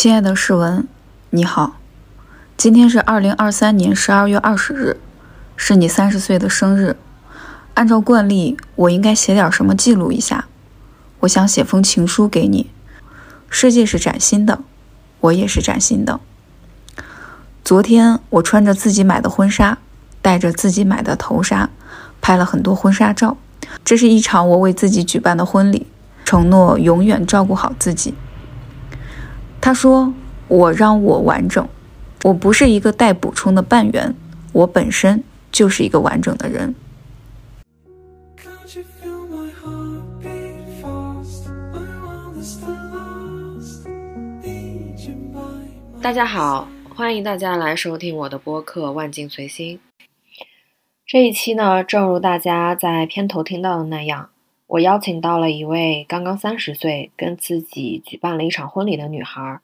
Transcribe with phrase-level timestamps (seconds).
[0.00, 0.86] 亲爱的世文，
[1.30, 1.72] 你好，
[2.56, 5.00] 今天是二零二三年十二月二十日，
[5.56, 6.96] 是你三十岁的生日。
[7.74, 10.44] 按照惯例，我应该写点什么记录一下。
[11.18, 12.70] 我想写封情书给你。
[13.50, 14.60] 世界是崭新的，
[15.18, 16.20] 我也是崭新的。
[17.64, 19.78] 昨天我穿着自己买的婚纱，
[20.22, 21.70] 戴着自己买的头纱，
[22.20, 23.36] 拍了很多婚纱照。
[23.84, 25.88] 这是一场我为自己举办的婚礼，
[26.24, 28.14] 承诺永远照顾好自己。
[29.60, 30.14] 他说
[30.48, 31.68] ：“我让我完整，
[32.24, 34.14] 我不是一个待补充的半圆，
[34.52, 35.22] 我本身
[35.52, 36.74] 就是一个完整的人。”
[46.00, 49.76] 大家好，欢迎大家来收听我的播客《万境随心》。
[51.06, 54.30] 这一期呢，正如大家在片头听到的那样，
[54.68, 59.60] 我邀请到了一位刚刚三十岁、跟自己举办了一场婚礼的女孩。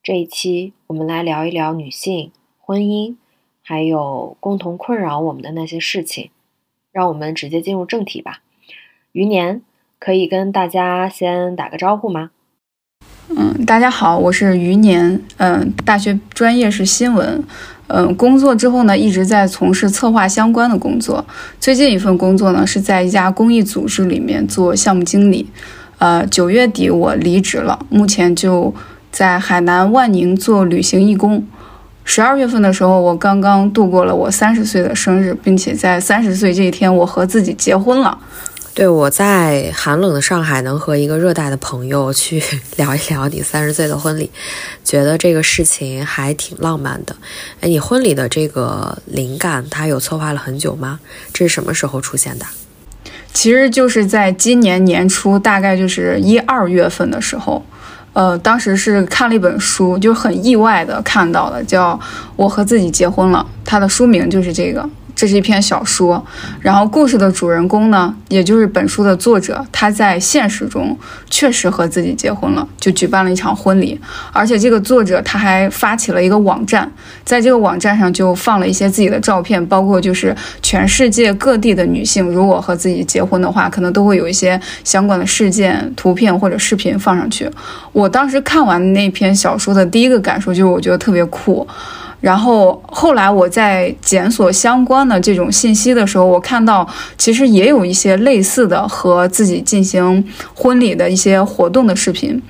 [0.00, 2.30] 这一期我们来聊一聊女性、
[2.60, 3.16] 婚姻，
[3.62, 6.30] 还有共同困扰我们的那些事情。
[6.92, 8.42] 让我们直接进入正题吧。
[9.10, 9.60] 余年，
[9.98, 12.30] 可以跟大家先打个招呼吗？
[13.36, 15.20] 嗯，大家好，我是余年。
[15.38, 17.42] 嗯，大学专业是新闻。
[17.86, 21.24] 嗯，工作之后呢，一直在从事策划相关的工作。
[21.60, 25.48] 最近一份工作呢，是在一家公益组织里面做项目经理。
[25.98, 28.74] 呃，九月底我离职了，目前就
[29.10, 31.46] 在海南万宁做旅行义工。
[32.04, 38.18] 十二月份的时候，我刚刚度过了我三十岁的生日，并且在三十岁这一天，我和自己结婚了。
[38.74, 42.42] 对，我在寒冷的上海能和一个热带的朋友去
[42.76, 44.28] 聊一聊你三十岁的婚礼，
[44.82, 47.14] 觉得这个事情还挺浪漫的。
[47.60, 50.98] 哎，你婚礼的这个灵感，它有策划了很久吗？
[51.32, 52.44] 这是什么时候出现的？
[53.32, 57.64] 其实就是在今年年初，大概就是一二月份的时候，
[58.12, 61.92] 呃，当时是看了一本书，就很意外的看到了，叫
[62.34, 64.84] 《我和自己结婚了》，它的书名就是这个。
[65.14, 66.24] 这是一篇小说，
[66.60, 70.96] 然后故事的主人公呢，也就是本书的作者，他在现实中
[71.30, 74.00] 确实和自己结婚了，就举办了一场婚礼。
[74.32, 76.90] 而且这个作者他还发起了一个网站，
[77.24, 87.48] 在这个网站上就放了一些自己的照片，包括就是全世界各地的女性，如果和自己结婚的话，可能都会有一些相关的事件、图片或者视频放上去。
[87.92, 91.66] 我当时看完那篇小说的第一个感受就是，我觉得特别酷。
[92.24, 102.42] 然后后来我在检索相关的这种信息的时候，我看到其实也有一些类似的和自己进行婚礼的一些活动的视频。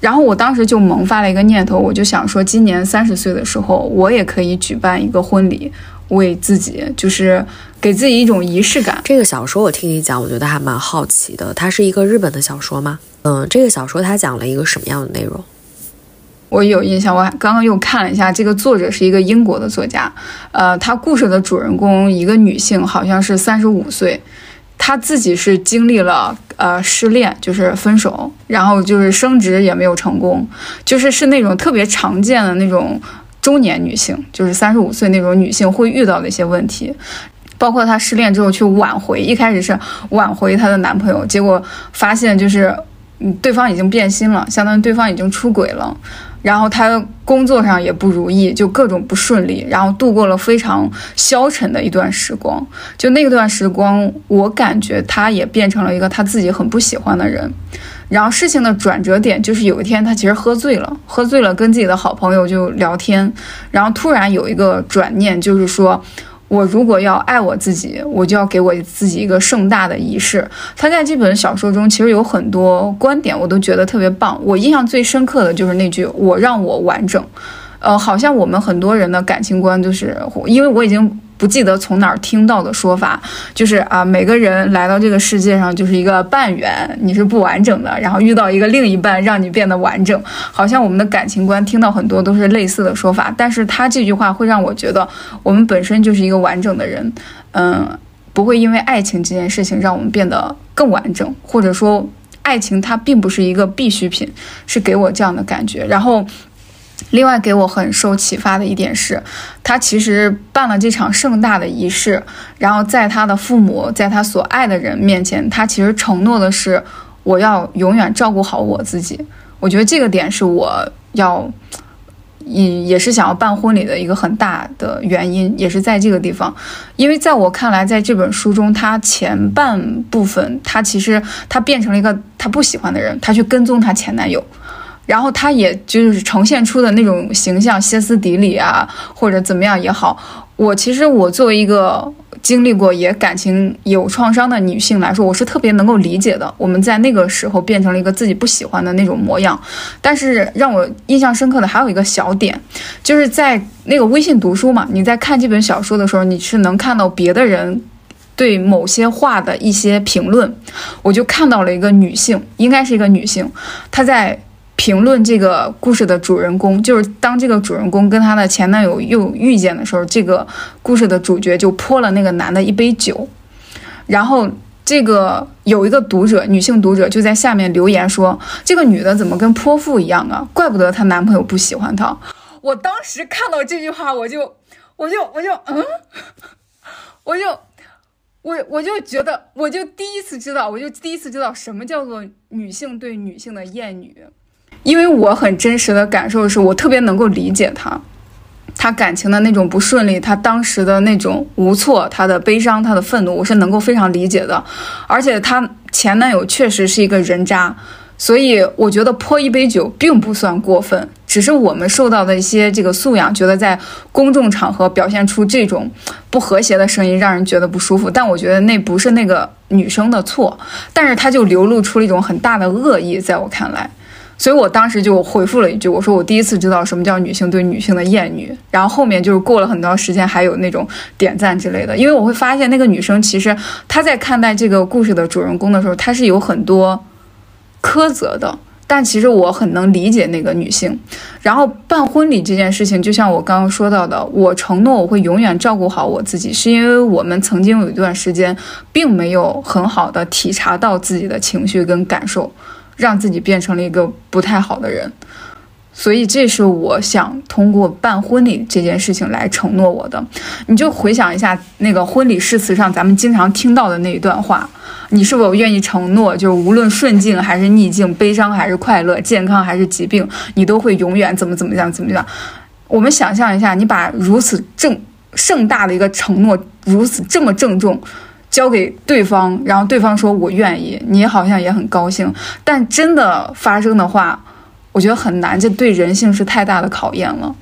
[0.00, 5.72] 然后我当时就萌发了一个念头，我就想说，今年三十岁的时候，我也可以举办一个婚礼，
[6.08, 7.42] 为自己就是
[7.80, 9.00] 给自己一种仪式感。
[9.02, 11.54] 这个小说我听你讲，我觉得还蛮好奇的。
[11.54, 12.98] 它是一个日本的小说吗？
[13.22, 15.42] 嗯，这个小说它讲了一个什么样的内容？
[16.50, 20.12] 我有印象，我刚刚又看了一下，这个作者是一个英国的作家，
[20.52, 24.20] 呃，他故事的主人公一个女性，好像是三十五岁，
[24.76, 30.46] 她自己是经历了呃失恋，就是分手，然后就是升职也没有成功，
[30.84, 33.00] 就是是那种特别常见的那种
[33.40, 36.92] 中年女性，就是三十五岁那种女性会遇到的一些问题，
[37.58, 39.78] 包括她失恋之后去挽回，一开始是
[40.08, 41.62] 挽回她的男朋友，结果
[41.92, 42.76] 发现就是
[43.20, 45.96] 嗯对方已经变心了，相当于对方已经出轨了。
[46.42, 52.66] 然后他工作上也不如意，就各种不顺利，然后度过了非常消沉的一段时光。
[52.96, 57.52] 就那段时光，我感觉他也变成了一个他自己很不喜欢的人。
[58.08, 63.30] 然后事情的转折点就是有一天他其实喝醉了，喝醉了跟自己的好朋友就聊天，
[63.70, 66.02] 然后突然有一个转念，就是说。
[66.50, 70.44] 我如果要爱我自己，我就要给我自己一个盛大的仪式。
[70.76, 74.36] 他在这本小说中其实有很多观点，我都觉得特别棒。
[74.44, 77.24] 我印象最深刻的就是那句“我让我完整”。
[77.78, 80.16] 呃，好像我们很多人的感情观就是，
[80.46, 81.20] 因为我已经。
[81.40, 83.18] 不记得从哪儿听到的说法，
[83.54, 90.22] 就是啊，每个人来到这个世界上就是一个半圆，你是不完整的，然后遇到一个另一半让你变得完整。
[90.24, 95.08] 好像我们的感情观听到很多都是类似的说法，但是他这句话会让我觉得
[95.42, 97.10] 我们本身就是一个完整的人，
[97.52, 97.88] 嗯，
[98.34, 102.06] 不会因为爱情这件事情让我们变得更完整，或者说
[102.42, 104.30] 爱情它并不是一个必需品，
[104.66, 105.86] 是给我这样的感觉。
[105.86, 106.26] 然后。
[107.10, 109.22] 另外，给我很受启发的一点是，
[109.64, 112.22] 他其实办了这场盛大的仪式，
[112.58, 116.82] 然后在他的父母，在他所爱的人面前，他其实承诺的是，
[117.22, 119.18] 我要永远照顾好我自己。
[119.58, 121.50] 我觉得这个点是我要，
[122.44, 126.54] 也也是想要办婚礼的一个很大的原因，也是在这个地方。
[126.96, 134.42] 因为在我看来，在这本书中，他前半部分，他其实他变成了一个他不喜欢的人，他去跟踪他前男友。
[135.06, 140.16] 然后他也就是呈现出的那种形象，歇斯底里啊，或者怎么样也好，
[140.56, 142.12] 我其实我作为一个
[142.42, 146.52] 经历过也感情有创伤的女性来说，我是特别能够理解的。
[146.56, 149.60] 我们在那个时候变成了一个自己不喜欢的那种模样。
[150.00, 152.58] 但是让我印象深刻的还有一个小点，
[153.02, 157.82] 就是在那个微信读书嘛，你在看这本小说的时候，你是能看到别的人。
[158.36, 160.50] 对某些话的一些评论，
[161.02, 163.46] 我就看到了一个女性，应该是一个女性，
[163.90, 164.40] 她在
[164.80, 166.82] 评论这个故事的主人公。
[166.82, 170.46] 就是当这个主人公跟她的前男友又遇见的时候，这个
[170.80, 173.28] 故事的主角就泼了那个男的一杯酒。
[174.06, 174.48] 然后
[174.82, 180.48] 这个有一个读者，女性读者就在下面留言说：“这个女的怎么跟泼妇一样啊？
[180.54, 182.16] 怪不得她男朋友不喜欢她。”
[182.62, 184.56] 我当时看到这句话，我就，
[184.96, 185.84] 我就，我就，嗯，
[187.24, 187.42] 我就。
[188.42, 194.16] 我我就觉得，我就第一次知道，我就第一次知道什么叫做女性对女性的厌女，
[194.82, 198.00] 因为我很真实的感受是，我特别能够理解她，
[198.76, 204.62] 她感情的那种不顺利，她当时的那种无措，她的悲伤，她的愤怒，我是能够非常理解的，
[205.06, 207.76] 而且她前男友确实是一个人渣。
[208.16, 213.78] 所以我觉得泼一杯酒并不算过分，只是我们受到的一些这个素养，觉得在
[214.12, 215.90] 公众场合表现出这种
[216.28, 218.10] 不和谐的声音，让人觉得不舒服。
[218.10, 220.58] 但我觉得那不是那个女生的错，
[220.92, 223.88] 但是她就流露出了一种很大的恶意，在我看来。
[224.40, 228.50] 所以我当时就回复了一句，我说我第一次知道什么叫女性对女性的厌女。
[228.70, 230.88] 然后后面就是过了很长时间，还有那种
[231.18, 233.54] 点赞之类的，因为我会发现那个女生其实
[233.86, 236.98] 她在看待这个故事的主人公的时候，她是有很多。
[237.82, 241.00] 苛责的，但其实我很能理解那个女性。
[241.40, 248.54] 然后办婚礼这件事情，就像我刚刚说到的，我承诺我会永远照顾好我自己，是因为我们曾经有一段时间，
[248.92, 252.52] 并没有很好的体察到自己的情绪跟感受，
[253.00, 255.10] 让自己变成了一个不太好的人。
[255.92, 260.24] 所以，这是我想通过办婚礼这件事情来承诺我的。
[260.66, 264.66] 你就回想一下那个婚礼誓词上咱们经常听到的那一段话，
[265.08, 272.24] 你是否愿意承诺，就是无论顺境还是逆境，悲伤还是快乐，健康还是疾病，你都会永远怎么怎么样怎么样？
[272.86, 274.98] 我们想象一下，你把如此正
[275.34, 276.56] 盛大的一个承诺，
[276.86, 278.00] 如此这么郑重
[278.50, 282.30] 交给对方，然后对方说我愿意，你好像也很高兴，
[282.62, 284.44] 但真的发生的话。
[284.92, 287.54] 我觉得很难，这对人性是太大的考验了，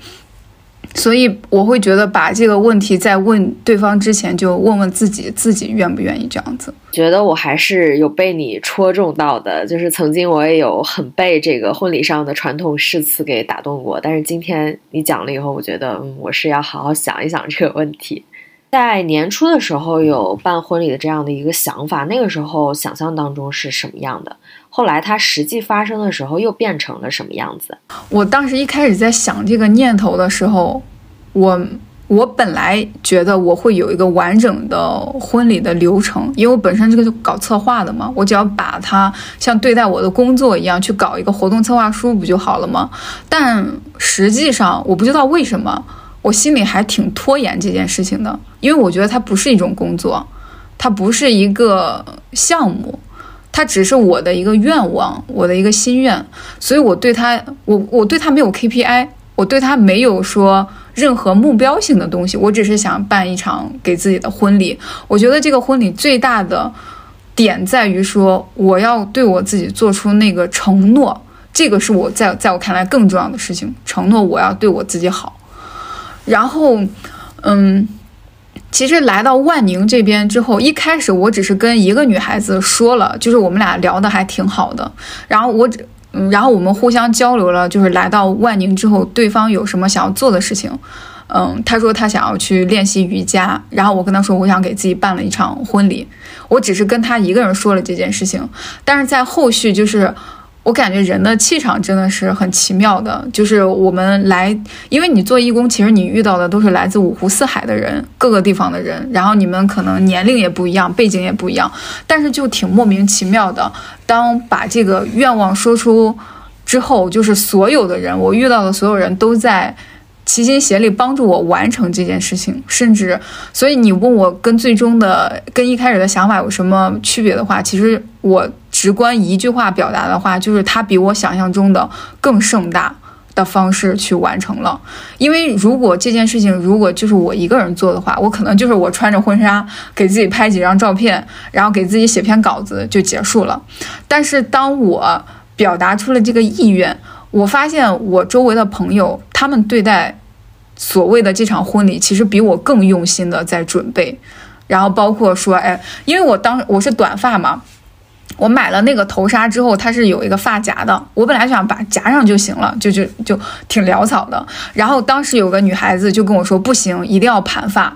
[0.95, 6.73] 所以我会觉得把这个问题在问对方之前，就问问自己，自己愿不愿意这样子。
[6.91, 18.25] 觉得我还是有被你戳中到的，就是曾经我也有很被这个婚礼上的传统誓词给打动过，但是今天你讲了以后，我觉得，我是要好好想一想这个问题。
[18.71, 24.37] 在年初的时候有办婚礼的这样的一个想法，那个时候想象当中是什么样的？
[24.69, 27.77] 后来它实际发生的时候又变成了什么样子？
[28.11, 30.83] 我当时一开始在想这个念头的时候，
[31.33, 31.59] 我
[32.09, 42.91] 我本来觉得我会有一个完整的婚礼的流程，因为我本身这个就搞策划的嘛，我只要把它像对待我的工作一样去搞一个活动策划书不就好了吗？
[43.31, 43.67] 但
[43.97, 45.83] 实际上我不知道为什么。
[46.23, 50.27] 我心里还挺拖延这件事情的，因为我觉得它不是一种工作，
[50.77, 52.99] 它不是一个项目，
[53.53, 56.25] 它只是我的一个愿望，我的一个心愿，
[56.59, 64.79] 所以我对它，我我对它没有 KPI，我对它没有说任何目标性的东西，我只是想办一场给自己的婚礼。
[65.07, 66.71] 我觉得这个婚礼最大的
[67.37, 71.19] 点在于说，我要对我自己做出那个承诺，
[71.53, 75.38] 这个是我在在我看来更重要的事情，承诺我要对我自己好。
[76.29, 76.79] 然后，
[77.43, 77.89] 嗯，
[78.71, 84.93] 其实来到万宁这边之后，一开始我只是跟一个女孩子说了，就是我们俩聊的还挺好的。
[85.27, 90.71] 然后我只，嗯，然后我们互相交流了，就是来到万宁之后，对方有什么想要做的事情。
[91.29, 96.07] 嗯，他说他想要去练习瑜伽，然后我跟他说我想给自己办了一场婚礼。
[96.49, 98.49] 我只是跟他一个人说了这件事情，
[98.85, 100.15] 但是在后续就是。
[100.69, 104.55] 我感觉人的气场真的是很奇妙的，就是我们来，
[104.91, 111.73] 因为你做义工，其实你遇到的都是来自五湖四海的人，各个地方的人，然后你们可能年龄也不一样，背景也不一样，
[112.07, 113.73] 但是就挺莫名其妙的。
[114.05, 116.15] 当把这个愿望说出
[116.67, 119.75] 之后，就是所有的人，我遇到的所有人都在。
[120.27, 123.19] 齐心协力帮助我完成这件事情，甚至，
[123.51, 128.47] 所以你问我跟最终的、跟一开始的想法有什么区别的话，其实我
[128.79, 132.95] 直观一句话表达的话，就是它比我想象中的更盛大
[133.35, 134.81] 的方式去完成了。
[135.17, 139.67] 因为如果这件事情如果就是我一个人做的话，我可能就是我穿着婚纱
[139.97, 143.61] 给自己拍几张照片，然后给自己写篇稿子就结束了。
[144.07, 145.21] 但是当我
[145.57, 146.97] 表达出了这个意愿。
[147.31, 150.19] 我发现我周围的朋友，他们对待
[150.77, 154.19] 所谓的这场婚礼，其实比我更用心的在准备。
[154.67, 157.61] 然后包括说，哎，因为我当我是短发嘛，
[158.39, 161.05] 我买了那个头纱之后，它是有一个发夹的。
[161.13, 164.47] 我本来想把夹上就行了，就就就挺潦草的。
[164.73, 167.95] 然后当时有个女孩子就跟我说，不行，一定要盘发。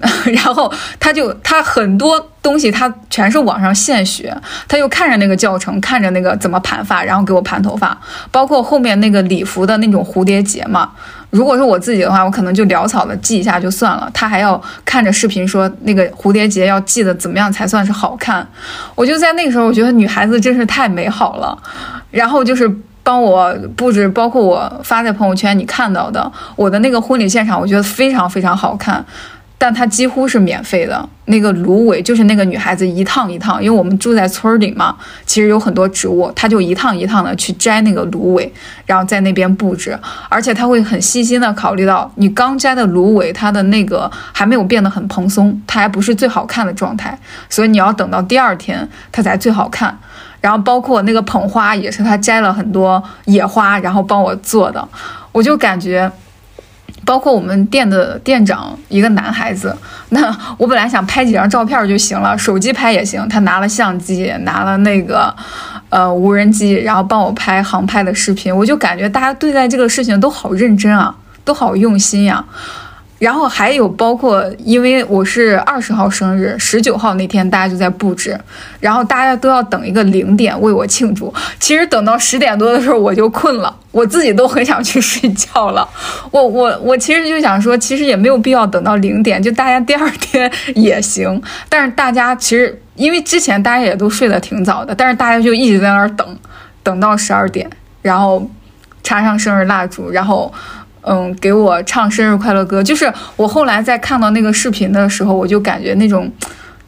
[0.26, 4.36] 然后他就他很多东西他全是网上现学，
[4.68, 7.96] 他就看着那个教程，看着那个怎么盘发，然后给我盘头发，
[8.30, 10.90] 包括后面那个礼服的那种蝴蝶结嘛。
[11.34, 14.08] 如果是我自己的话，我可能就潦草的记一下就算了。
[14.14, 18.46] 他还要看着视频说那个蝴蝶结要系的怎么样才算是好看。
[18.94, 21.58] 我就在那个时候，我觉得女孩子真是太美好了。
[22.12, 22.72] 然后就是
[23.02, 29.04] 帮我布置，包括我发在朋友圈你看到的我的那个婚礼现场，我觉得非常非常好看。
[29.64, 34.94] 但它几乎是免费的，那个芦苇就是那个女孩子一趟一趟，因为我们住在村里嘛，
[35.24, 38.52] 其实有很多植物，她就一趟一趟的去摘那个芦苇，
[38.84, 47.18] 然后在那边布置，而且她会很细心的考虑到你刚摘的芦苇，它的那个还没有变得很蓬松，它还不是最好看的状态，
[47.48, 49.98] 所以你要等到第二天它才最好看。
[50.42, 54.86] 然后包括那个捧花也是她摘了很多野花，然后帮我做的，
[55.32, 56.12] 我就感觉。
[57.04, 59.76] 包括我们店的店长，一个男孩子。
[60.10, 63.28] 那我本来想拍几张照片就行了，手机拍也行。
[63.28, 65.34] 他拿了相机，拿了那个，
[65.88, 68.54] 呃，无人机，然后帮我拍航拍的视频。
[68.56, 71.14] 我就感觉大家对待这个事情都好认真啊，
[71.44, 72.44] 都好用心呀。
[73.18, 78.38] 然后还有包括，因为我是二十号生日，十九号那天大家就在布置，
[78.80, 81.32] 然后大家都要等一个零点为我庆祝。
[81.58, 85.88] 其实等到十点多的时候我就困了，我自己都很想去睡觉了。
[86.32, 91.40] 我我我其实就想说，其实也没有必要等到零点，就大家第二天也行。
[91.68, 96.36] 但是大家其实因为之前大家也都睡得挺早的，但是大家就一直在那儿等，
[96.82, 97.70] 等到十二点，
[98.02, 98.46] 然后
[99.02, 100.52] 插上生日蜡烛，然后。
[101.06, 106.32] 嗯，给我唱生日快乐歌，就是我后来在看到那个视频的时候，我就感觉那种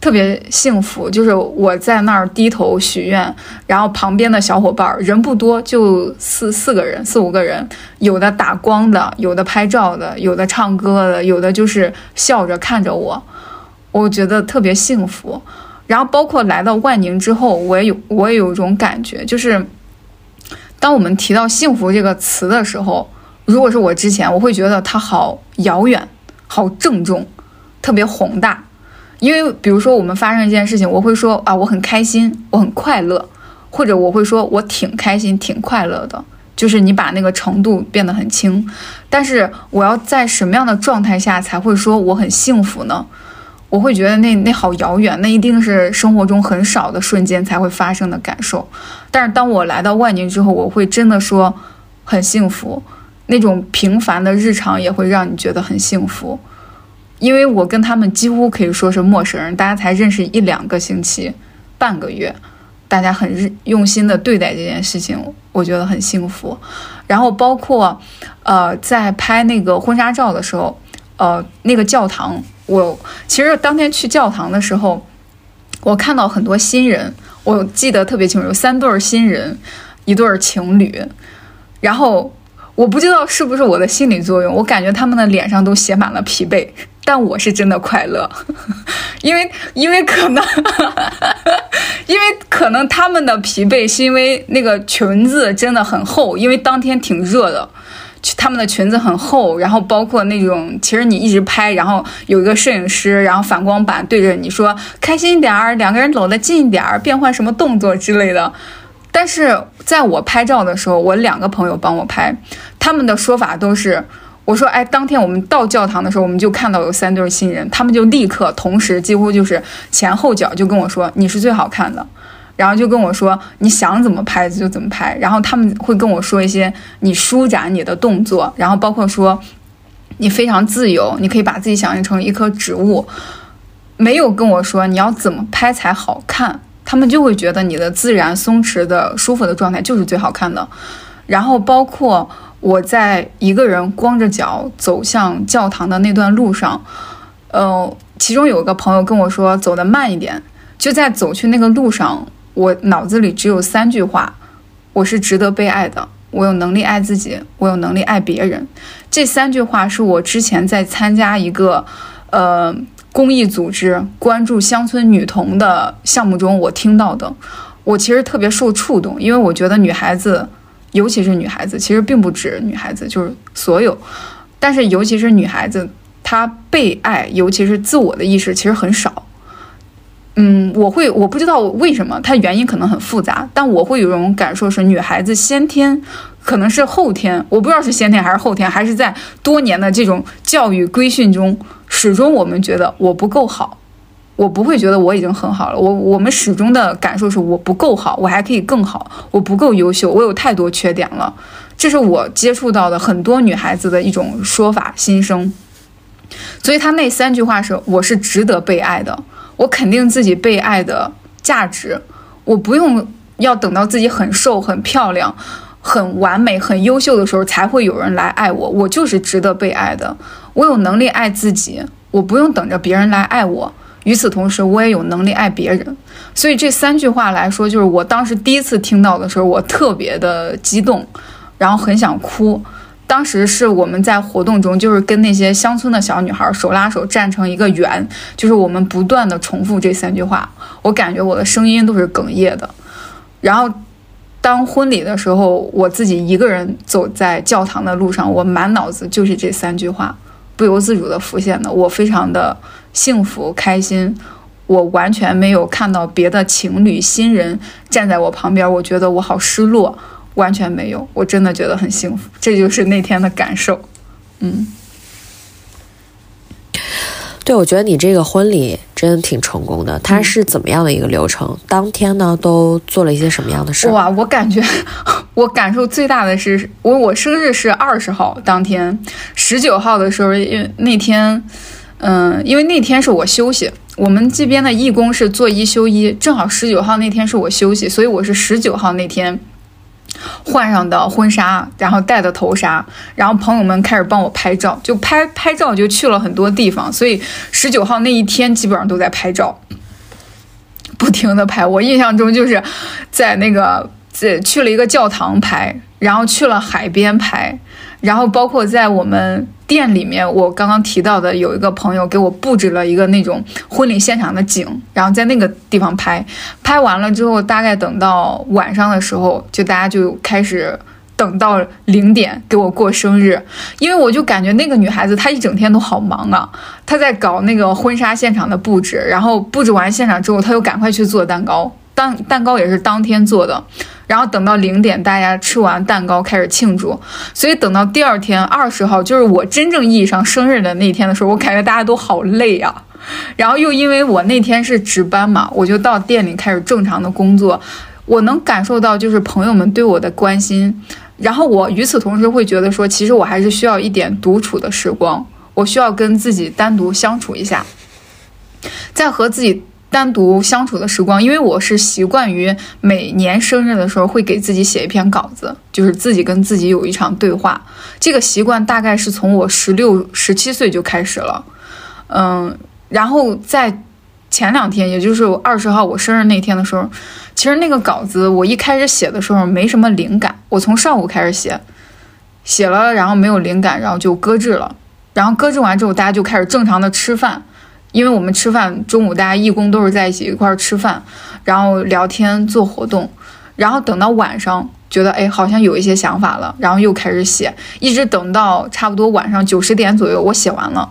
[0.01, 1.11] 特别幸福。
[1.11, 3.35] 就是我在那儿低头许愿，
[3.67, 7.69] 然后旁边的小伙伴人不多，就四四个人、四五个人，
[7.99, 13.23] 有的打光的，有的拍照的，有的唱歌的，有的就是笑着看着我，
[13.93, 15.43] 我觉得特别幸福。
[15.87, 19.67] 然后包括来到万宁之后，我也有我也有一种感觉，就是
[20.81, 23.07] 当我们提到幸福这个词的时候。
[23.47, 26.07] 如果是我之前，我会觉得它好遥远、
[26.47, 27.27] 好郑重、
[27.81, 28.63] 特别宏大。
[29.21, 33.27] 因为比如说我们发生一件事情，我会说啊，我很开心，我很快乐，
[33.71, 36.23] 或者我会说我挺开心、挺快乐的。
[36.55, 38.67] 就是你把那个程度变得很轻。
[39.09, 43.07] 但是我要在什么样的状态下才会说我很幸福呢？
[43.69, 48.69] 我会觉得那那好遥远，那一定是生活中很少的瞬间才会发生的感受。
[49.11, 51.55] 但是当我来到万宁之后，我会真的说
[52.05, 52.83] 很幸福。
[53.27, 56.39] 那种平凡的日常也会让你觉得很幸福，
[57.19, 61.33] 因为我跟他们几乎可以说是陌生人，大家才认识一两个星期、
[61.77, 62.33] 半个月，
[62.87, 66.57] 大家很日用心的对待这件事情，我觉得很幸福。
[67.09, 68.01] 然后包括，
[68.45, 70.79] 呃，在拍那个婚纱照的时候，
[71.17, 75.05] 呃，那个教堂，我其实当天去教堂的时候，
[75.81, 79.59] 我看到很多新人，我记得特别清楚，有三对新人，
[80.05, 81.03] 一对情侣，
[81.81, 82.33] 然后。
[82.77, 86.69] 我不知道是不是我的心理作用，我感觉他们的脸上都写满了疲惫，
[87.05, 88.31] 但我是真的快乐，
[89.23, 90.45] 因为因为可能，
[92.07, 97.67] 因为可能他们的疲惫是因为那个裙子真的很厚，因为当天挺热的，
[98.37, 108.53] 他们的裙子很厚，然后包括那种，其实你一直拍，然后有一个摄影师，然后反光板对着你说开心一点儿，两个人搂得近一点儿，变换什么动作之类的。
[109.19, 112.37] 但是在我拍照的时候，我两个朋友帮我拍，
[112.79, 114.05] 他们的说法都是，
[114.45, 122.07] 我说，哎，当天我们到教堂的时候，我们就看到有三对新人，他们就立刻同时几乎就是前后脚就跟我说你是最好看的，
[122.57, 126.71] 然后就跟我说你想怎么拍就怎么拍，然后他们会跟我说一些
[127.01, 129.41] 你舒展你的动作，然后包括说
[130.19, 133.09] 你非常自由，你可以把自己想象成一棵植物，
[133.97, 136.61] 没有跟我说你要怎么拍才好看。
[136.87, 140.67] 他们就会觉得你的自然、松弛的、舒服的状态就是最好看的。
[141.27, 146.81] 然后，包括我在一个人光着脚走向教堂的那段路上，
[147.51, 150.41] 呃，其中有个朋友跟我说走得慢一点。
[150.79, 152.25] 就在走去那个路上，
[152.55, 154.33] 我脑子里只有三句话：
[154.93, 158.65] 我是值得被爱的，我有能力爱自己，我有能力爱别人。
[159.11, 161.85] 这三句话是我之前在参加一个，
[162.31, 162.73] 呃。
[163.17, 167.33] 公益组织关注乡村女童的项目中，我听到的，
[167.83, 170.47] 我其实特别受触动，因为我觉得女孩子
[170.93, 173.97] 尤其是女孩子，其实并不止女孩子，就是所有，
[174.59, 175.89] 但是尤其是女孩子，
[176.23, 179.25] 她被爱，尤其是自我的意识其实很少。
[180.35, 186.03] 嗯，我会我不知道为什么，它原因可能很复杂，但我会有一种感受是，女孩子先天
[186.47, 189.13] 可能是后天，我不知道是先天还是后天，还是在
[189.43, 193.77] 多年的这种教育规训中，始终我们觉得我不够好，
[194.37, 201.35] 我不会觉得我已经很好了，我我们始终的感受是我不够好，我还可以更好，我不够优秀，我有太多缺点了，
[201.77, 205.53] 这是我接触到的很多女孩子的一种说法心声，
[206.63, 209.19] 所以她那三句话是我是值得被爱的。
[209.57, 211.11] 我肯定自己被爱的
[211.43, 212.01] 价值，
[212.45, 213.05] 我不用
[213.39, 215.35] 要等到自己很瘦、很漂亮、
[215.87, 218.69] 很完美、很优秀的时候才会有人来爱我。
[218.69, 220.17] 我就是值得被爱的，
[220.53, 223.73] 我有能力爱自己，我不用等着别人来爱我。
[224.03, 225.97] 与此同时，我也有能力爱别人。
[226.35, 231.07] 所以这三句话来说，就是我当时第一次听到的时候，我特别的激动，
[231.57, 232.61] 然后很想哭。
[233.07, 238.05] 当时是我们在活动中，就是跟那些乡村的小女孩手拉手站成一个圆，
[238.37, 240.51] 就是我们不断的重复这三句话。
[240.83, 242.69] 我感觉我的声音都是哽咽的。
[243.41, 243.73] 然后，
[244.47, 250.17] 当婚礼的时候，我自己一个人走在教堂的路上，我满脑子就是这三句话，
[250.55, 251.73] 不由自主的浮现的。
[251.73, 252.57] 我非常的
[252.93, 254.17] 幸福开心，
[254.69, 257.59] 我完全没有看到别的情侣新人
[257.91, 259.99] 站在我旁边，我觉得我好失落。
[260.37, 263.81] 完全没有，我真的觉得很幸福，这就是那天的感受。
[264.39, 264.65] 嗯，
[267.47, 269.97] 对，我觉得你这个婚礼真的挺成功的。
[270.01, 271.57] 它是怎么样的一个流程？
[271.69, 273.87] 当天呢都做了一些什么样的事？
[273.89, 274.61] 哇，我感觉
[275.33, 278.99] 我感受最大的是，我我生日是二十号当天，
[279.37, 281.41] 十九号的时候，因为那天，
[281.99, 289.39] 嗯，因为那天是我休息，我们这边的义工是做一休一，正好十九号那天是我休息，所以我是十九号那天。
[290.45, 299.59] 换上的婚纱，然后戴的头纱，然后朋友们开始帮我拍照，就拍拍照就去了很多地方，所以十九号那一天基本上都在拍照，
[300.99, 301.67] 不停的拍。
[301.67, 302.63] 我印象中就是
[303.11, 307.59] 在那个在去了一个教堂拍，然后去了海边拍，
[308.01, 309.47] 然后包括在我们。
[309.67, 316.25] 店里面，我刚刚提到的有一个朋友给我布置了一个那种婚礼现场的景，然后在那个地方拍，
[316.63, 320.79] 拍完了之后，大概等到晚上的时候，就大家就开始
[321.17, 323.43] 等到零点给我过生日，
[323.81, 326.49] 因为我就感觉那个女孩子她一整天都好忙啊，
[326.87, 333.65] 她在搞那个婚纱现场的布置，然后布置完现场之后，她又赶快去做蛋糕，蛋蛋糕也是当天做的。
[334.07, 336.99] 然后等到零点，大家吃完蛋糕开始庆祝，
[337.35, 342.85] 所以等到第二天二十号，就是我真正意义上生日的那天的时候，我感觉大家都好累啊。
[343.37, 347.61] 然后又因为我那天是值班嘛，我就到店里开始正常的工作。
[348.05, 350.83] 我能感受到就是朋友们对我的关心，
[351.17, 357.67] 然后我与此同时会觉得说，其实我还是需要一点独处的时光，我需要跟自己单独相处一下，
[358.95, 359.65] 在和自己。
[359.89, 367.61] 单独相处的时光，因为我是习惯于每年生日的时候会给自己写一篇稿子，就是自己跟自己有一场对话。
[367.99, 371.45] 这个习惯大概是从我十六、十七岁就开始了。
[372.09, 373.83] 嗯，然后在
[374.29, 376.91] 前两天，也就是二十号我生日那天的时候，
[377.35, 381.59] 其实那个稿子我一开始写的时候没什么灵感，我从上午开始写，
[382.45, 384.75] 写了然后没有灵感，然后就搁置了。
[385.15, 387.43] 然后搁置完之后，大家就开始正常的吃饭。
[387.93, 391.03] 因为我们吃饭，中午大家义工都是在一起一块儿吃饭，
[391.45, 393.11] 然后聊天做活动，
[393.55, 400.91] 然后等到晚上，觉得哎好像有一些想法了，然后又开始写，一直等到差不多晚上九十点左右，我写完了。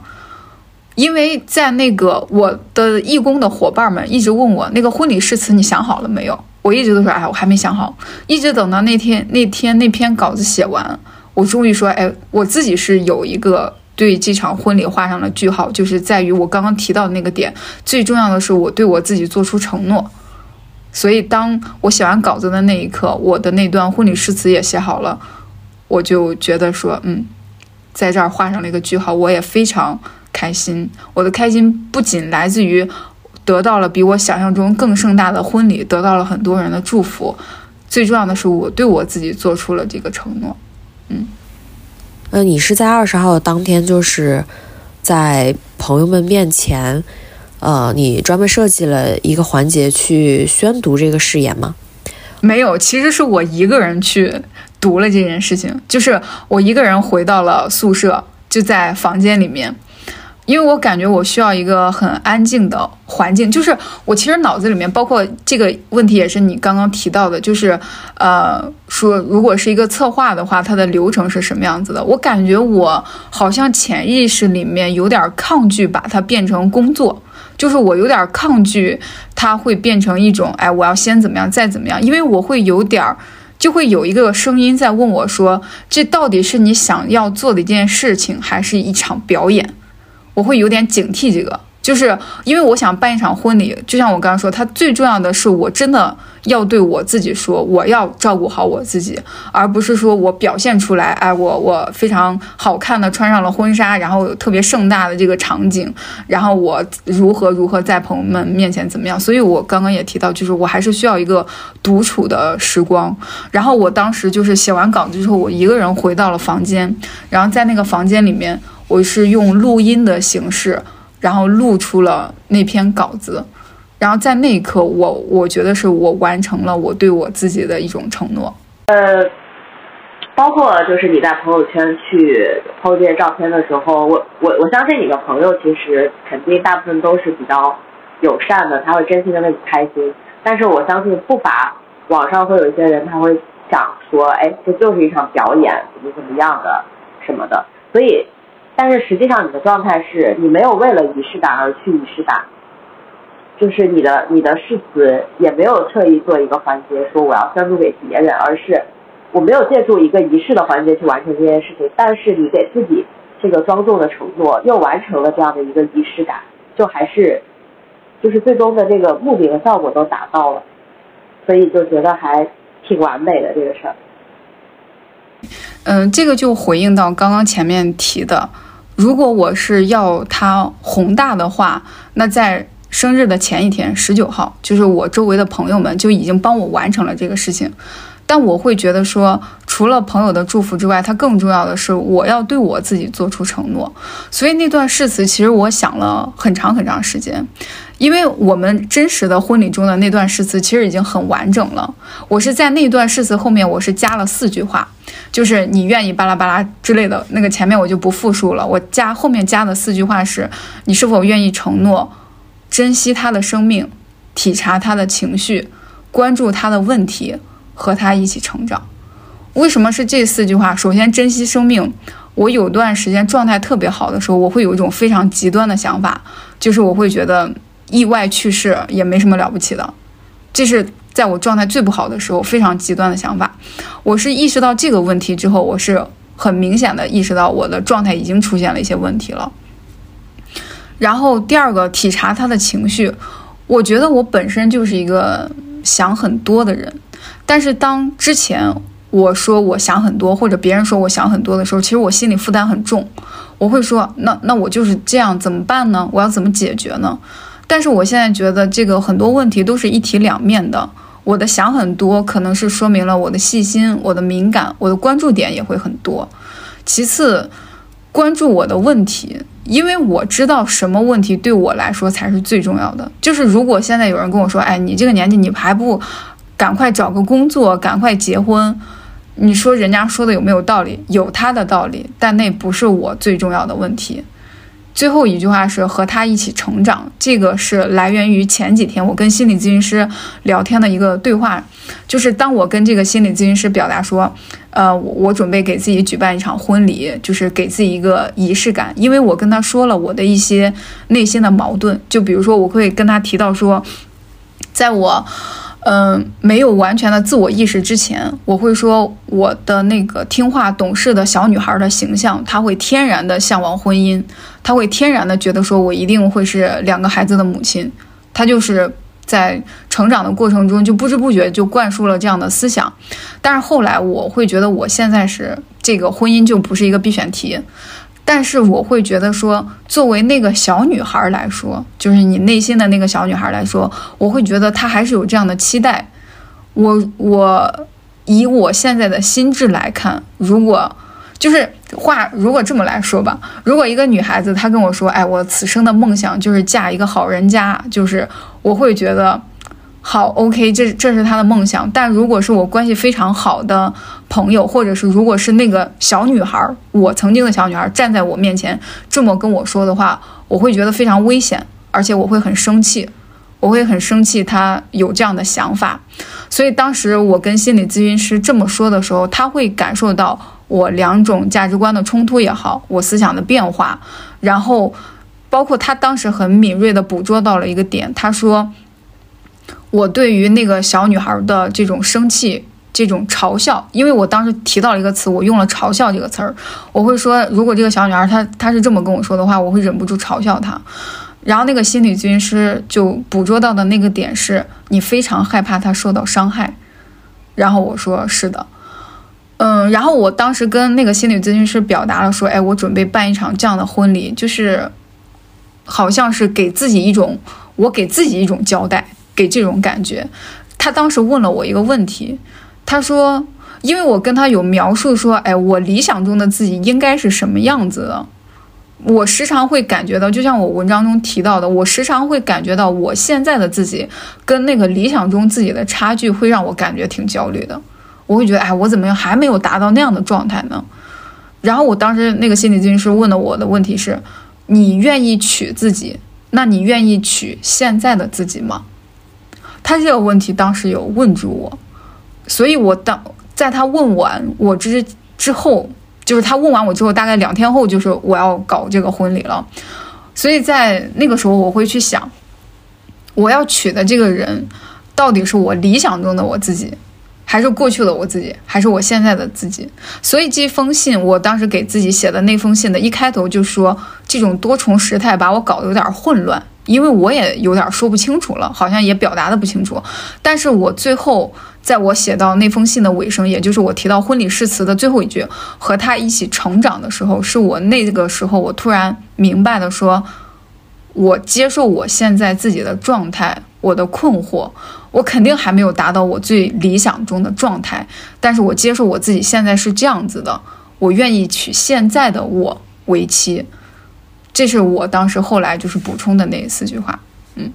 [0.96, 11.00] 因为在那个我的义工的伙伴们一直问我那个婚礼誓词你想好了没有，我一直都说哎我还没想好，一直等到那天那天那篇稿子写完，
[11.36, 13.76] 我终于说哎我自己是有一个。
[13.96, 17.54] 对这场婚礼画上了句号，就是在于我刚刚提到的那个点。
[17.86, 20.12] 最重要的是，我对我自己做出承诺。
[20.92, 25.20] 所以，当我写完稿子的那一刻，我的那段婚礼誓词也写好了，
[25.88, 27.26] 我就觉得说，嗯，
[27.94, 30.00] 在这儿画上了一个句号，我也非常
[30.32, 30.90] 开心。
[31.14, 32.88] 我的开心不仅来自于
[33.44, 37.38] 得到了比我想象中更盛大的婚礼，得到了很多人的祝福，
[37.90, 40.56] 最重要的是，我对我自己做出了这个承诺，
[41.10, 41.28] 嗯。
[42.32, 44.44] 那你是在二十号当天，就是
[45.02, 47.04] 在朋友们面前，
[47.60, 51.76] 呃，你专门设计了一个环节去宣读这个誓言吗？
[52.42, 54.34] 没有，其实是我一个人去
[54.82, 59.74] 读了这件事情，就是我一个人回到了宿舍，就在房间里面，
[60.46, 67.80] 因为我感觉我需要一个很安静的环境，就是我其实脑子里面包括这个问题也是你刚刚提到的，就是
[68.20, 72.04] 呃说如果是一个策划的话，它的流程是什么样子的？
[72.04, 77.22] 我感觉我好像潜意识里面有点抗拒把它变成工作，
[77.58, 79.00] 就是我有点抗拒
[79.34, 83.18] 它会变成一种哎我要先怎么样再怎么样，因为我会有点儿
[83.58, 89.74] 就会有一个声音在问我说，这到底是你想要做的一件事情，还是一场表演？
[90.36, 99.19] 我会有点警惕这个，就是因为我想办一场婚礼，就像我刚刚说，它最重要的是我真的要对我自己说，我要照顾好我自己，
[99.52, 105.91] 而不是说我表现出来，哎，我我非常好看的穿上了婚纱，然后有特别盛大的这个场景，
[106.28, 109.19] 然后我如何如何在朋友们面前怎么样。
[109.19, 111.45] 所以我刚刚也提到，就是我还是需要一个
[111.82, 113.15] 独处的时光。
[113.52, 116.93] 然后我当时就是写完稿子之后，我一个人回到了房间，
[117.30, 118.60] 然后在那个房间里面。
[118.88, 120.80] 我是用录音的形式，
[121.19, 123.43] 然后录出了那篇稿子，
[123.98, 128.54] 然后在那一刻，我我觉得是我完成了我对我自己的一种承诺。
[128.86, 129.26] 呃，
[130.36, 137.76] 包括就是你在朋友圈去抛这些照片的时候，我我我相信你的朋友其实肯定大部分都是比较
[138.21, 140.13] 友善的，他会真心的为你开心。
[140.43, 141.76] 但是我相信不乏
[142.10, 143.36] 网上会有一些人，他会
[143.71, 146.86] 想说，哎，这就是一场表演，怎么怎么样的
[147.26, 148.24] 什么的，所以。
[148.76, 152.44] 但是实际上，你的状态是你没有为了仪式感而去仪式感，
[153.58, 158.84] 就是你的你的誓词也没有特意做一个环节说我要宣布给别人，而是
[159.32, 161.90] 我没有借助一个仪式的环节去完成这件事情。
[161.96, 163.06] 但是你给自己
[163.42, 166.42] 这个庄重的承诺，又完成了这样的一个仪式感，
[166.76, 167.42] 就还是
[168.22, 170.64] 就是最终的这个目的和效果都达到了，
[171.46, 172.46] 所以就觉得还
[172.84, 173.96] 挺完美的这个事儿。
[175.86, 178.50] 嗯，这个就回应到刚刚前面提的。
[178.95, 181.82] 如果我是要它宏大的话，
[182.15, 187.71] 那在生日的前一天，十九号，就是我周围的朋友们就已经帮我完成了这个事情。
[188.26, 193.94] 但我会觉得说，除了朋友的祝福之外，它更重要的是我要对我自己做出承诺。
[194.32, 197.48] 所以那段誓词，其实我想了很长很长时间。
[197.98, 201.94] 因为我们真实的婚礼中的那段誓词其实已经很完整了，
[202.28, 204.86] 我是在那段誓词后面我是加了四句话，
[205.32, 210.50] 就是你愿意巴拉巴拉之类的那个前面我就不复述了，我加后面加的四句话是
[210.84, 212.12] 你是否愿意承诺
[212.70, 213.90] 珍惜他的生命，
[214.34, 215.70] 体察他的情绪，
[216.12, 217.38] 关注他的问题，
[217.76, 218.82] 和他一起成长。
[219.54, 220.76] 为什么是这四句话？
[220.76, 221.94] 首先珍惜生命，
[222.34, 226.20] 我有段时间状态特别好的时候，我会有一种非常极端的想法，
[226.60, 227.54] 就是我会觉得。
[227.92, 229.94] 意外去世也没什么了不起的，
[230.52, 230.84] 这是
[231.14, 233.56] 在我状态最不好的时候非常极端的想法。
[234.02, 236.04] 我是意识到这个问题之后，我是
[236.36, 239.52] 很明显的意识到我的状态已经出现了一些问题了。
[240.98, 243.14] 然后第二个，体察他的情绪。
[243.68, 245.50] 我觉得我本身就是一个
[245.84, 246.92] 想很多的人，
[247.46, 248.74] 但是当之前
[249.12, 253.08] 我说我想很多，或者别人说我想很多的时候，其实我心里负担很重。
[253.58, 256.10] 我会说，那那我就是这样，怎么办呢？
[256.12, 257.18] 我要怎么解决呢？
[257.68, 260.90] 但是我现在觉得这个很多问题都是一体两面的。
[261.24, 266.28] 我的想很多，可能是说明了我的细心、我的敏感、我的关注点也会很多。
[266.86, 267.50] 其次，
[268.12, 273.12] 关注我的问题，因为我知道什么问题对我来说才是最重要的。
[273.22, 276.00] 就是如果现在有人跟我说：“哎，你这个年纪你还不
[276.58, 278.78] 赶快找个工作，赶快结婚？”
[279.38, 280.98] 你说人家说的有没有道理？
[281.10, 284.24] 有他的道理，但那不是我最重要的问题。
[284.94, 290.08] 最后一句话是和他一起成长，这个是来源于前几天我跟心理咨询师
[290.44, 291.62] 聊天的一个对话，
[292.08, 294.34] 就是当我跟这个心理咨询师表达说，
[294.70, 300.74] 呃，我准备给自己举办一场婚礼，就是给自己一个仪式感，因为我跟他说了我的一些
[301.10, 303.84] 内心的矛盾，就比如说我会跟他提到说，
[304.72, 305.26] 在我。
[305.86, 314.24] 嗯，没有完全的自我意识之前，我会说我的那个听话懂事的小女孩的形象，她会天然的向往婚姻，
[314.63, 317.91] 她会天然的觉得说我一定会是两个孩子的母亲，
[318.34, 318.91] 她就是
[319.28, 322.91] 在成长的过程中就不知不觉就灌输了这样的思想，
[323.39, 327.60] 但是后来我会觉得我现在是这个婚姻就不是一个必选题。
[328.28, 336.06] 但是我会觉得说，作为那个小女孩来说，就是你内心的那个小女孩来说，我会觉得她还是有这样的期待。
[336.74, 337.88] 我我
[338.26, 340.94] 以我现在的心智来看，如果
[341.38, 348.28] 就是话，如果这么来说吧，如果一个女孩子她跟我说，哎，我此生的梦想就是嫁一个好人家，就是
[348.64, 349.40] 我会觉得
[350.08, 351.89] 好，OK，这这是他的梦想。
[351.89, 353.91] 但如果是我关系非常好的
[354.30, 363.10] 朋友，或者是如果是那个小女孩，我曾经的小女孩站在我面前这么跟我说的话，我会觉得非常危险，而且我会很生气，
[363.60, 366.00] 我会很生气他有这样的想法。
[366.52, 374.00] 所以当时我跟心理咨询师这么说的时候，他会感受到我两种价值观的冲突也好，我思想的变化，
[374.39, 374.94] 然后
[375.50, 378.72] 包括他当时很敏锐的捕捉到了一个点，他说。
[379.96, 386.54] 我对于那个小女孩的这种生气、这种嘲笑，因为我当时提到了一个词，我用了“嘲笑”这个词儿，
[386.92, 390.80] 我会说，如果这个小女孩她她是这么跟我说的话，我会忍不住嘲笑她。
[391.46, 396.76] 然后那个心理咨询师就捕捉到的那个点是，你非常害怕她受到伤害。
[397.56, 398.66] 然后我说是的，
[399.58, 404.92] 嗯，然后我当时跟那个心理咨询师表达了说，哎，我准备办一场这样的婚礼，就是
[405.86, 407.40] 好像是给自己一种，
[407.78, 409.08] 我给自己一种交代。
[409.36, 410.28] 给这种感觉，
[410.78, 412.39] 他当时问了我一个问题，
[412.86, 413.45] 他说
[413.82, 418.26] ：“因为我跟他有描述说，哎，我理想中的自己应该是什么样子的？
[419.04, 424.08] 我时常会感觉到，就像我文章中提到的，我时常会感觉到我现在的自己
[424.45, 427.80] 跟那个理想中自己的差距，会让我感觉挺焦虑的。
[428.26, 430.84] 我会觉得，哎，我怎么样还没有达到那样的状态呢？
[431.62, 434.17] 然后我当时那个心理咨询师问的我的问题是：
[434.67, 436.17] 你愿意娶自己？
[436.52, 438.84] 那你愿意娶现在的自己吗？”
[439.88, 441.78] 他这个问题当时有问住我，
[442.48, 445.06] 所以我当在他问完我之
[445.38, 445.88] 之后，
[446.26, 449.63] 就是他问完我之后，大概两天后就是我要搞这个婚礼了，
[450.34, 452.28] 所以在那个时候我会去想，
[453.36, 454.67] 我要娶的这个人
[455.13, 456.91] 到底是我理想中的我自己，
[457.46, 459.90] 还是过去的我自己，还是我现在的自己？
[460.22, 466.62] 所以这封信我当时给自己写的那封信的一开头就说，这种多重时态把我搞得有点混乱。
[466.86, 470.00] 因为我也有点说不清楚了，好像也表达的不清楚。
[470.44, 475.44] 但是我最后在我写到那封信的尾声，也就是我提到婚礼誓词的最后一句，
[475.80, 480.24] 和他一起成长的时候，是我那个时候我突然明白的，说
[481.14, 484.70] 我接受我现在自己的状态，我的困惑，
[485.15, 488.06] 我肯定还没有达到我最理想中的状态，
[488.41, 490.60] 但是我接受我自己现在是这样子的，
[490.99, 493.65] 我愿意娶现在的我为妻。
[494.51, 497.17] 这是我当时后来就是补充的那四句话，
[497.56, 497.71] 嗯，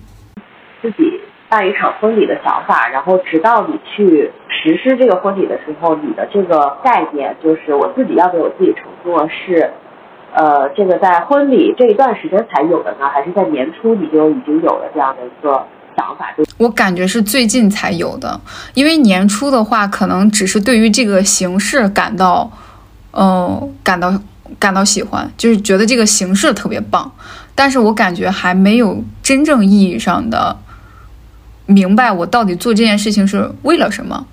[0.82, 9.70] 自己办一场婚礼的想法，然后直到你去实施这个婚礼的时候，你的这个概念就是我自己要给我自己承诺是，
[10.34, 15.66] 呃，这个在婚礼这一段时间才有的呢，还是在年初你就已经有了这样的一个
[16.00, 16.32] 想法？
[16.36, 18.40] 就我感觉是最近才有的，
[18.74, 22.50] 因为年初的话，可能只是对于这个形式感到，
[23.12, 24.20] 嗯，感到。
[24.58, 27.10] 感到喜欢，就是觉得这个形式特别棒，
[27.54, 30.58] 但是我感觉还没有真正意义上的
[31.66, 34.26] 明白我到底做这件事情是为了什么。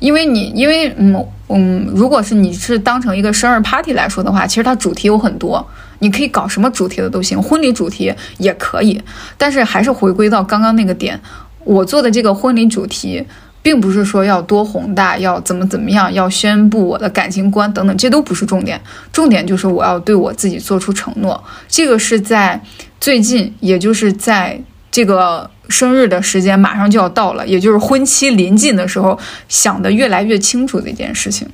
[0.00, 5.66] 因为你，因为嗯嗯，如果是你是当成一个生日 party 来说的话，其实它主题有很多，
[5.98, 9.00] 你可以搞什么主题的都行，婚礼主题也可以，
[9.36, 11.20] 但是还是回归到刚刚那个点，
[11.64, 13.26] 我做的这个婚礼主题。
[13.64, 18.78] 并不是说要多宏大，要怎么怎么样，要宣布我的感情观等等，这都不是重点。
[19.10, 21.42] 重点就是我要对我自己做出承诺。
[21.66, 22.60] 这个是在
[23.00, 31.48] 最近，也就是在这个生日的时间马上就要到了，也就是婚期临近的时候，想的越来越清楚的一件事情。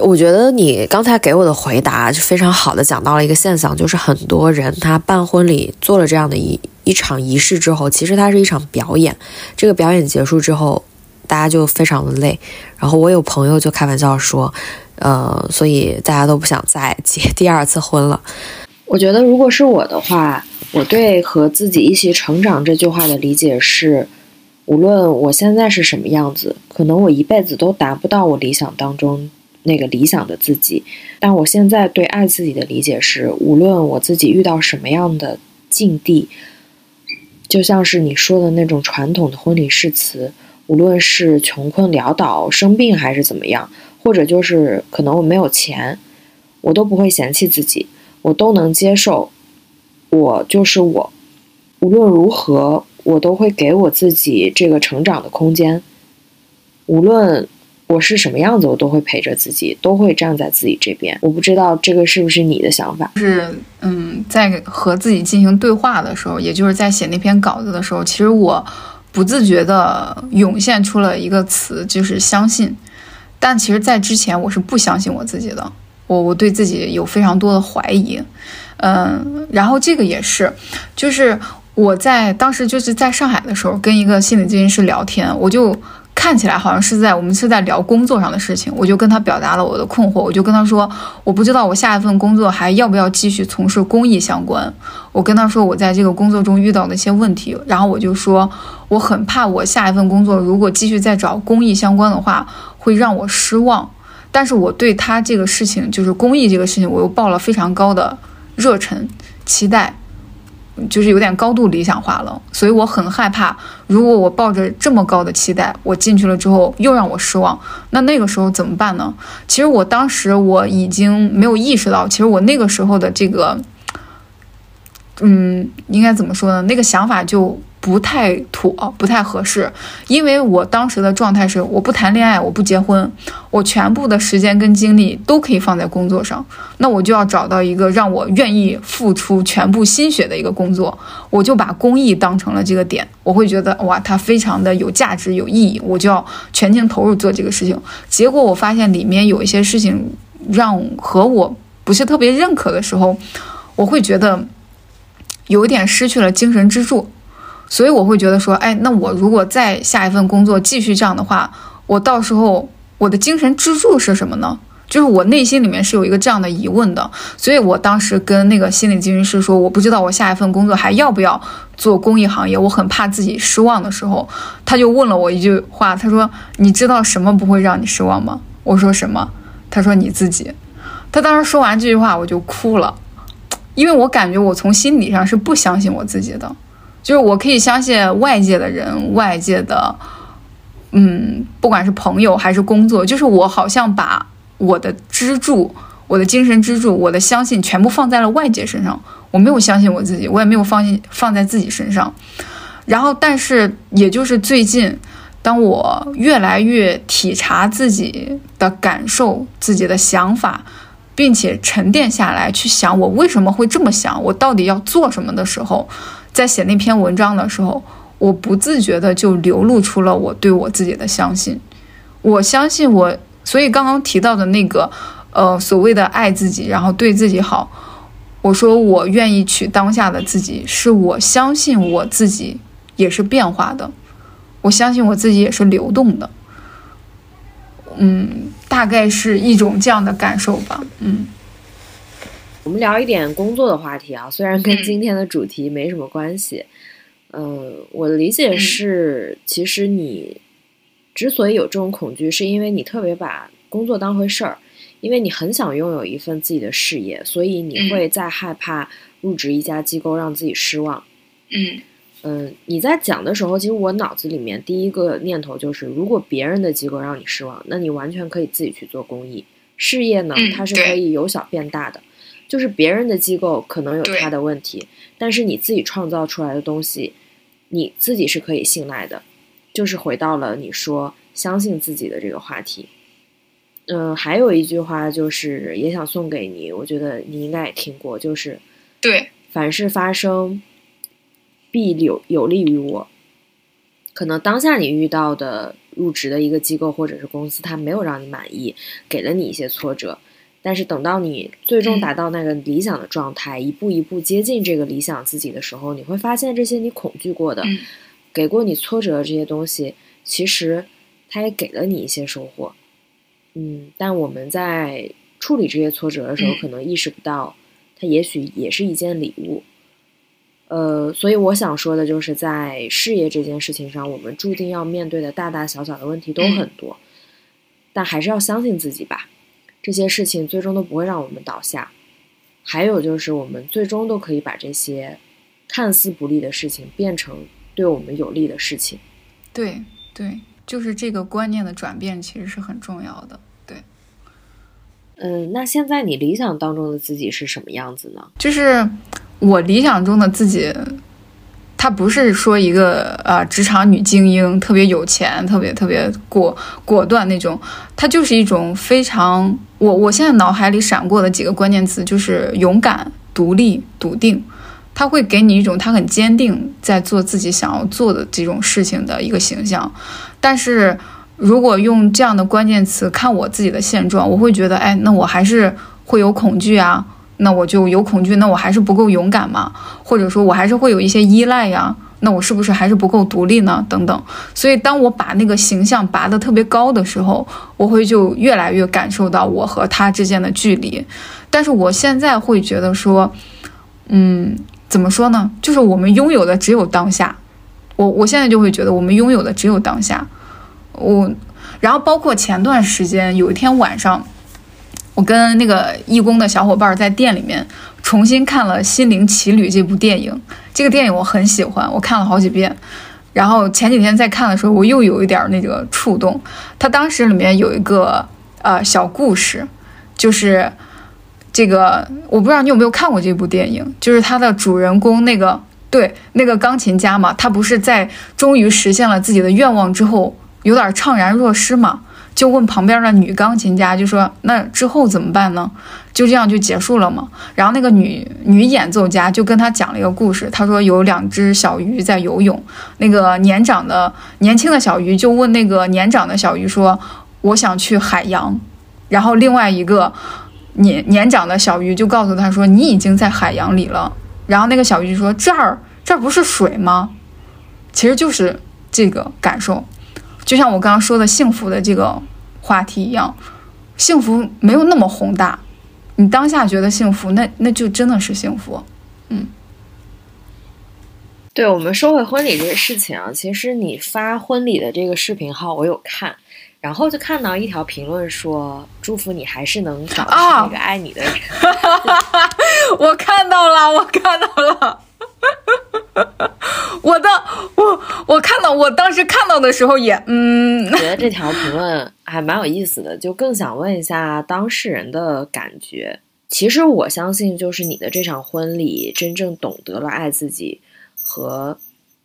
[0.00, 9.16] 我觉得你刚才给我的回答就非常好的讲到了一个现象，就是很多人他办婚礼做了这样的一一场仪式之后，其实它是一场表演。
[9.56, 10.82] 这个表演结束之后。
[11.26, 12.40] 大家就非常的累，
[12.78, 14.50] 然后我有朋友就开玩笑说，
[14.94, 18.18] 呃，所以大家都不想再结第二次婚了。
[18.86, 20.42] 我觉得如果是我的话，
[20.72, 24.06] 我对和自己一起成长这句话的理解是，
[24.66, 29.30] 无论我现在是什么样子，可能我一辈子都达不到我理想当中
[29.62, 30.82] 那个理想的自己，
[31.18, 35.38] 但我现在对爱自己的理解是，无论我自己遇到什么样的
[35.70, 36.28] 境地，
[37.48, 40.32] 就像是你说的那种传统的婚礼誓词。
[40.66, 43.70] 无论是穷困潦倒、生病还是怎么样，
[44.02, 45.98] 或者就是可能我没有钱，
[46.60, 47.86] 我都不会嫌弃自己，
[48.20, 49.30] 我都能接受，
[50.10, 51.12] 我就是我。
[51.80, 55.82] 无论如何，我都会给我自己这个成长的空间。
[56.86, 57.46] 无论
[57.86, 61.18] 我是什么样子，我都会陪着自己，都会站在自己这边。
[61.22, 63.12] 我不知道这个是不是你的想法？
[63.16, 68.64] 是，嗯，在和自己进行对话的时候，也就是在写那篇稿子的时候，其实我。
[69.10, 72.76] 不自觉地涌现出了一个词，就是相信。
[73.40, 75.72] 但其实，在之前我是不相信我自己的，
[76.06, 78.20] 我我对自己有非常多的怀疑。
[78.78, 80.52] 嗯，然后这个也是，
[80.96, 81.38] 就是
[81.74, 85.76] 我在当时就是在上海的时候，跟一个心理咨询师聊天，我就。
[86.20, 90.90] 看起来好像是在我们是在聊工作上的事情，我就跟他表达了我的困惑，我就跟他说，
[91.22, 94.70] 我不知道我下一份工作还要不要继续从事公益相关。
[95.12, 98.50] 我跟他说我在这个工作中遇到的一些问题，然后我就说
[98.88, 102.44] 我很怕我下一份工作如果继续再找公益相关的话，
[102.76, 103.88] 会让我失望。
[104.32, 108.18] 但是我对他这个事情，就是公益这个事情，我又抱了非常高的
[108.58, 109.08] 热忱
[109.46, 109.94] 期待。
[110.88, 113.56] 就是有点高度理想化了，所以我很害怕，
[113.88, 117.58] 如果我抱着这么高的期待，我进去了之后又让我失望，
[117.90, 119.12] 那那个时候怎么办呢？
[119.48, 123.58] 其实我当时我已经没有意识到，其实我那个时候的这个，
[125.20, 126.62] 嗯，应该怎么说呢？
[126.62, 127.60] 那个想法就。
[127.80, 129.72] 不太妥，不太合适，
[130.08, 133.10] 因为我当时的状态是，我不谈恋爱，我不结婚，
[133.50, 136.44] 我全部的时间跟精力都可以放在工作上，
[136.78, 140.96] 那我就要找到一个让我愿意付出全部心血的一个工作，
[141.30, 147.80] 我就把公益当成了这个点，我会觉得哇，它非常的有价值、有意义，我就要全情投入做这个事情。
[148.08, 150.12] 结果我发现里面有一些事情
[150.50, 153.16] 让和我不是特别认可的时候，
[153.76, 154.44] 我会觉得
[155.46, 157.08] 有点失去了精神支柱。
[157.68, 161.50] 所以我会觉得说，哎，那我如果再下一份工作继续这样的话，
[161.86, 164.58] 我到时候我的精神支柱是什么呢？
[164.88, 167.10] 就是我内心里面是有一个这样的疑问的。
[167.36, 171.38] 所以我当时跟那个心理咨询师说，我不知道我下一份工作还要不要
[171.76, 174.26] 做公益行业，我很怕自己失望的时候，
[174.64, 179.30] 他就问了我一句话，他说：“你知道什么不会让你失望吗？”我说：“什么？”
[179.68, 180.50] 他说：“你自己。”
[181.12, 182.94] 他当时说完这句话，我就哭了，
[183.74, 186.50] 因为我感觉我从心理上是不相信我自己的。
[187.02, 189.94] 就是我可以相信外界的人，外界的，
[190.92, 194.26] 嗯，不管是朋友还是工作，就是我好像把
[194.58, 195.74] 我的支柱、
[196.06, 202.12] 我的精神支柱、我的相信全部放在了外界身上，我没有相信我自己，我也没有放心放在自己身上。
[202.84, 204.98] 然后，但是也就是最近，
[205.40, 210.62] 当我越来越体察自己的感受、自己的想法，
[211.14, 215.88] 并且沉淀下来去想我为什么会这么想，我到底要做什么的时候。
[216.38, 217.82] 在写那篇文章的时候，
[218.16, 221.58] 我不自觉的就流露出了我对我自己的相信。
[222.22, 224.88] 我相信我，所以刚刚提到的那个，
[225.32, 227.68] 呃，所谓的爱自己，然后对自己好。
[228.40, 232.60] 我说我愿意娶当下的自己，是我相信我自己
[232.94, 233.90] 也是变化的，
[234.60, 236.30] 我相信我自己也是流动的。
[237.96, 240.80] 嗯，大概是一种这样的感受吧。
[241.00, 241.26] 嗯。
[242.68, 246.62] 我们聊一点工作的话题啊，虽然跟今天的主题没什么关系。
[247.30, 250.36] 嗯，我的理解是，其实你
[251.14, 254.58] 之所以有这种恐惧，是因为你特别把工作当回事儿，
[255.00, 258.86] 因为你很想拥有一份自己的事业，所以你会在害怕
[259.22, 261.02] 入职一家机构让自己失望。
[261.48, 261.80] 嗯
[262.24, 269.42] 嗯，你在讲的时候，其实我脑子里面第一个念头就是，如果别人的机构让你失望，那你完全可以自己去做公益
[269.78, 272.02] 事业呢，它是可以由小变大的。
[272.48, 277.12] 就是别人的机构可能有他的问题，但是你自己创造出来的东西，
[277.68, 279.22] 你自己是可以信赖的。
[279.74, 282.88] 就是回到了你说相信自己的这个话题。
[283.86, 288.58] 嗯，还有一句话就是也想送给你，我觉得你应该也听过，就是
[289.00, 290.60] 对，凡事发生
[291.70, 293.06] 必有有利于我。
[294.14, 298.74] 可能当下你遇到的入职的一个机构或者是公司，它没有让你满意，
[299.08, 300.18] 给了你一些挫折。
[300.60, 307.62] 但是等到你最终达到那个理想的状态，一步一步接近这个理想自己的时候，你会发现这些你恐惧过的、
[308.34, 309.94] 给过你挫折的这些东西，
[310.24, 310.84] 其实
[311.30, 312.74] 它也给了你一些收获。
[313.54, 317.54] 嗯，但我们在处理这些挫折的时候，可能意识不到，
[317.98, 319.62] 它也许也是一件礼物。
[320.66, 326.98] 呃，所以我想说的就是，在事业这件事情上，我们注定要面对的大大小小的问题都很多，
[327.92, 329.30] 但还是要相信自己吧。
[329.88, 331.90] 这些事情最终都不会让我们倒下，
[332.62, 335.16] 还有就是我们最终都可以把这些
[335.66, 337.34] 看似不利的事情变成
[337.74, 338.98] 对我们有利的事情。
[339.50, 343.40] 对对，就是这个观念的转变其实是很重要的。
[343.66, 343.78] 对，
[345.16, 348.28] 嗯，那现在你理想当中的自己是什么样子呢？
[348.38, 348.86] 就是
[349.38, 350.70] 我理想中的自己。
[351.80, 357.58] 她不是说一个呃职场女精英，特别有钱，特别特别果果断那种，
[357.94, 364.42] 她就是一种非常我我现在脑海里闪过的几个关键词就是勇敢、独立、笃定，
[364.94, 369.90] 他会给你一种他很坚定在做自己想要做的这种事情的一个形象。
[370.40, 370.98] 但是
[371.36, 375.72] 如果用这样的关键词看我自己的现状，我会觉得，哎，那我还是
[376.04, 377.04] 会有恐惧啊，
[377.36, 379.72] 那我就有恐惧，那我还是不够勇敢嘛？
[380.02, 381.94] 或者说我还是会有一些依赖呀？
[382.20, 383.84] 那我是不是还是不够独立呢？
[383.88, 384.22] 等等。
[384.54, 387.46] 所以当我把那个形象拔得特别高的时候，
[387.76, 391.06] 我会就越来越感受到我和他之间的距离。
[391.50, 393.32] 但是我现在会觉得说，
[394.08, 394.56] 嗯，
[394.88, 395.50] 怎么说呢？
[395.62, 397.36] 就是我们拥有的只有当下。
[397.96, 400.26] 我我现在就会觉得我们拥有的只有当下。
[400.92, 401.30] 我，
[401.80, 404.26] 然后包括前段时间有一天晚上。
[405.18, 407.66] 我跟那个义工的小伙伴在店里面
[408.04, 410.40] 重新看了《心灵奇旅》这部电影，
[410.72, 412.76] 这个电影我很喜欢，我看了好几遍。
[413.32, 416.40] 然后前几天在看的时候，我又有一点那个触动。
[416.78, 418.24] 它当时里面有一个
[418.62, 419.66] 呃小故事，
[420.16, 420.70] 就是
[421.52, 425.60] 这个我不知道你有没有看过这部电影，就是它的主人公那个
[425.90, 432.02] 对那个钢琴家嘛，他不是在终于实现了自己的愿望之后，有点怅然若失嘛。
[432.38, 435.68] 就问旁边的女钢琴家，就说那之后怎么办呢？
[436.12, 437.26] 就这样就结束了吗？
[437.56, 442.62] 然后那个女女演奏家就跟他讲了一个故事，他说有两只小鱼在游泳，
[442.98, 446.96] 那个年长的年轻的小鱼就问那个年长的小鱼说
[447.42, 448.56] ：“我想去海洋。”
[449.10, 450.12] 然后另外一个
[450.74, 454.12] 年年长的小鱼就告诉他说：“你已经在海洋里了。”
[454.46, 457.10] 然后那个小鱼说：“这儿这儿不是水吗？”
[457.92, 458.60] 其实就是
[458.92, 459.84] 这个感受。
[460.48, 462.18] 就像我刚刚说的幸福的这个
[462.62, 463.36] 话题一样，
[463.98, 465.58] 幸福没有那么宏大，
[466.16, 468.82] 你当下觉得幸福，那那就真的是幸福。
[469.28, 469.46] 嗯，
[471.52, 476.34] 对，我们说回婚礼这个事情啊，其实你发婚礼的这个视频号我有看，
[476.80, 481.32] 然后就看到一条评论说祝福你还是能找到那个爱你的人。
[482.98, 485.00] 我看到了，我看到了。
[487.02, 487.28] 我的
[487.76, 496.20] 我我看到我当时看到的时候也嗯，觉得这条评论还蛮有意思的，就更想问一下当事人的感觉。
[496.48, 500.80] 其实我相信，就是你的这场婚礼真正懂得了爱自己，
[501.22, 501.78] 和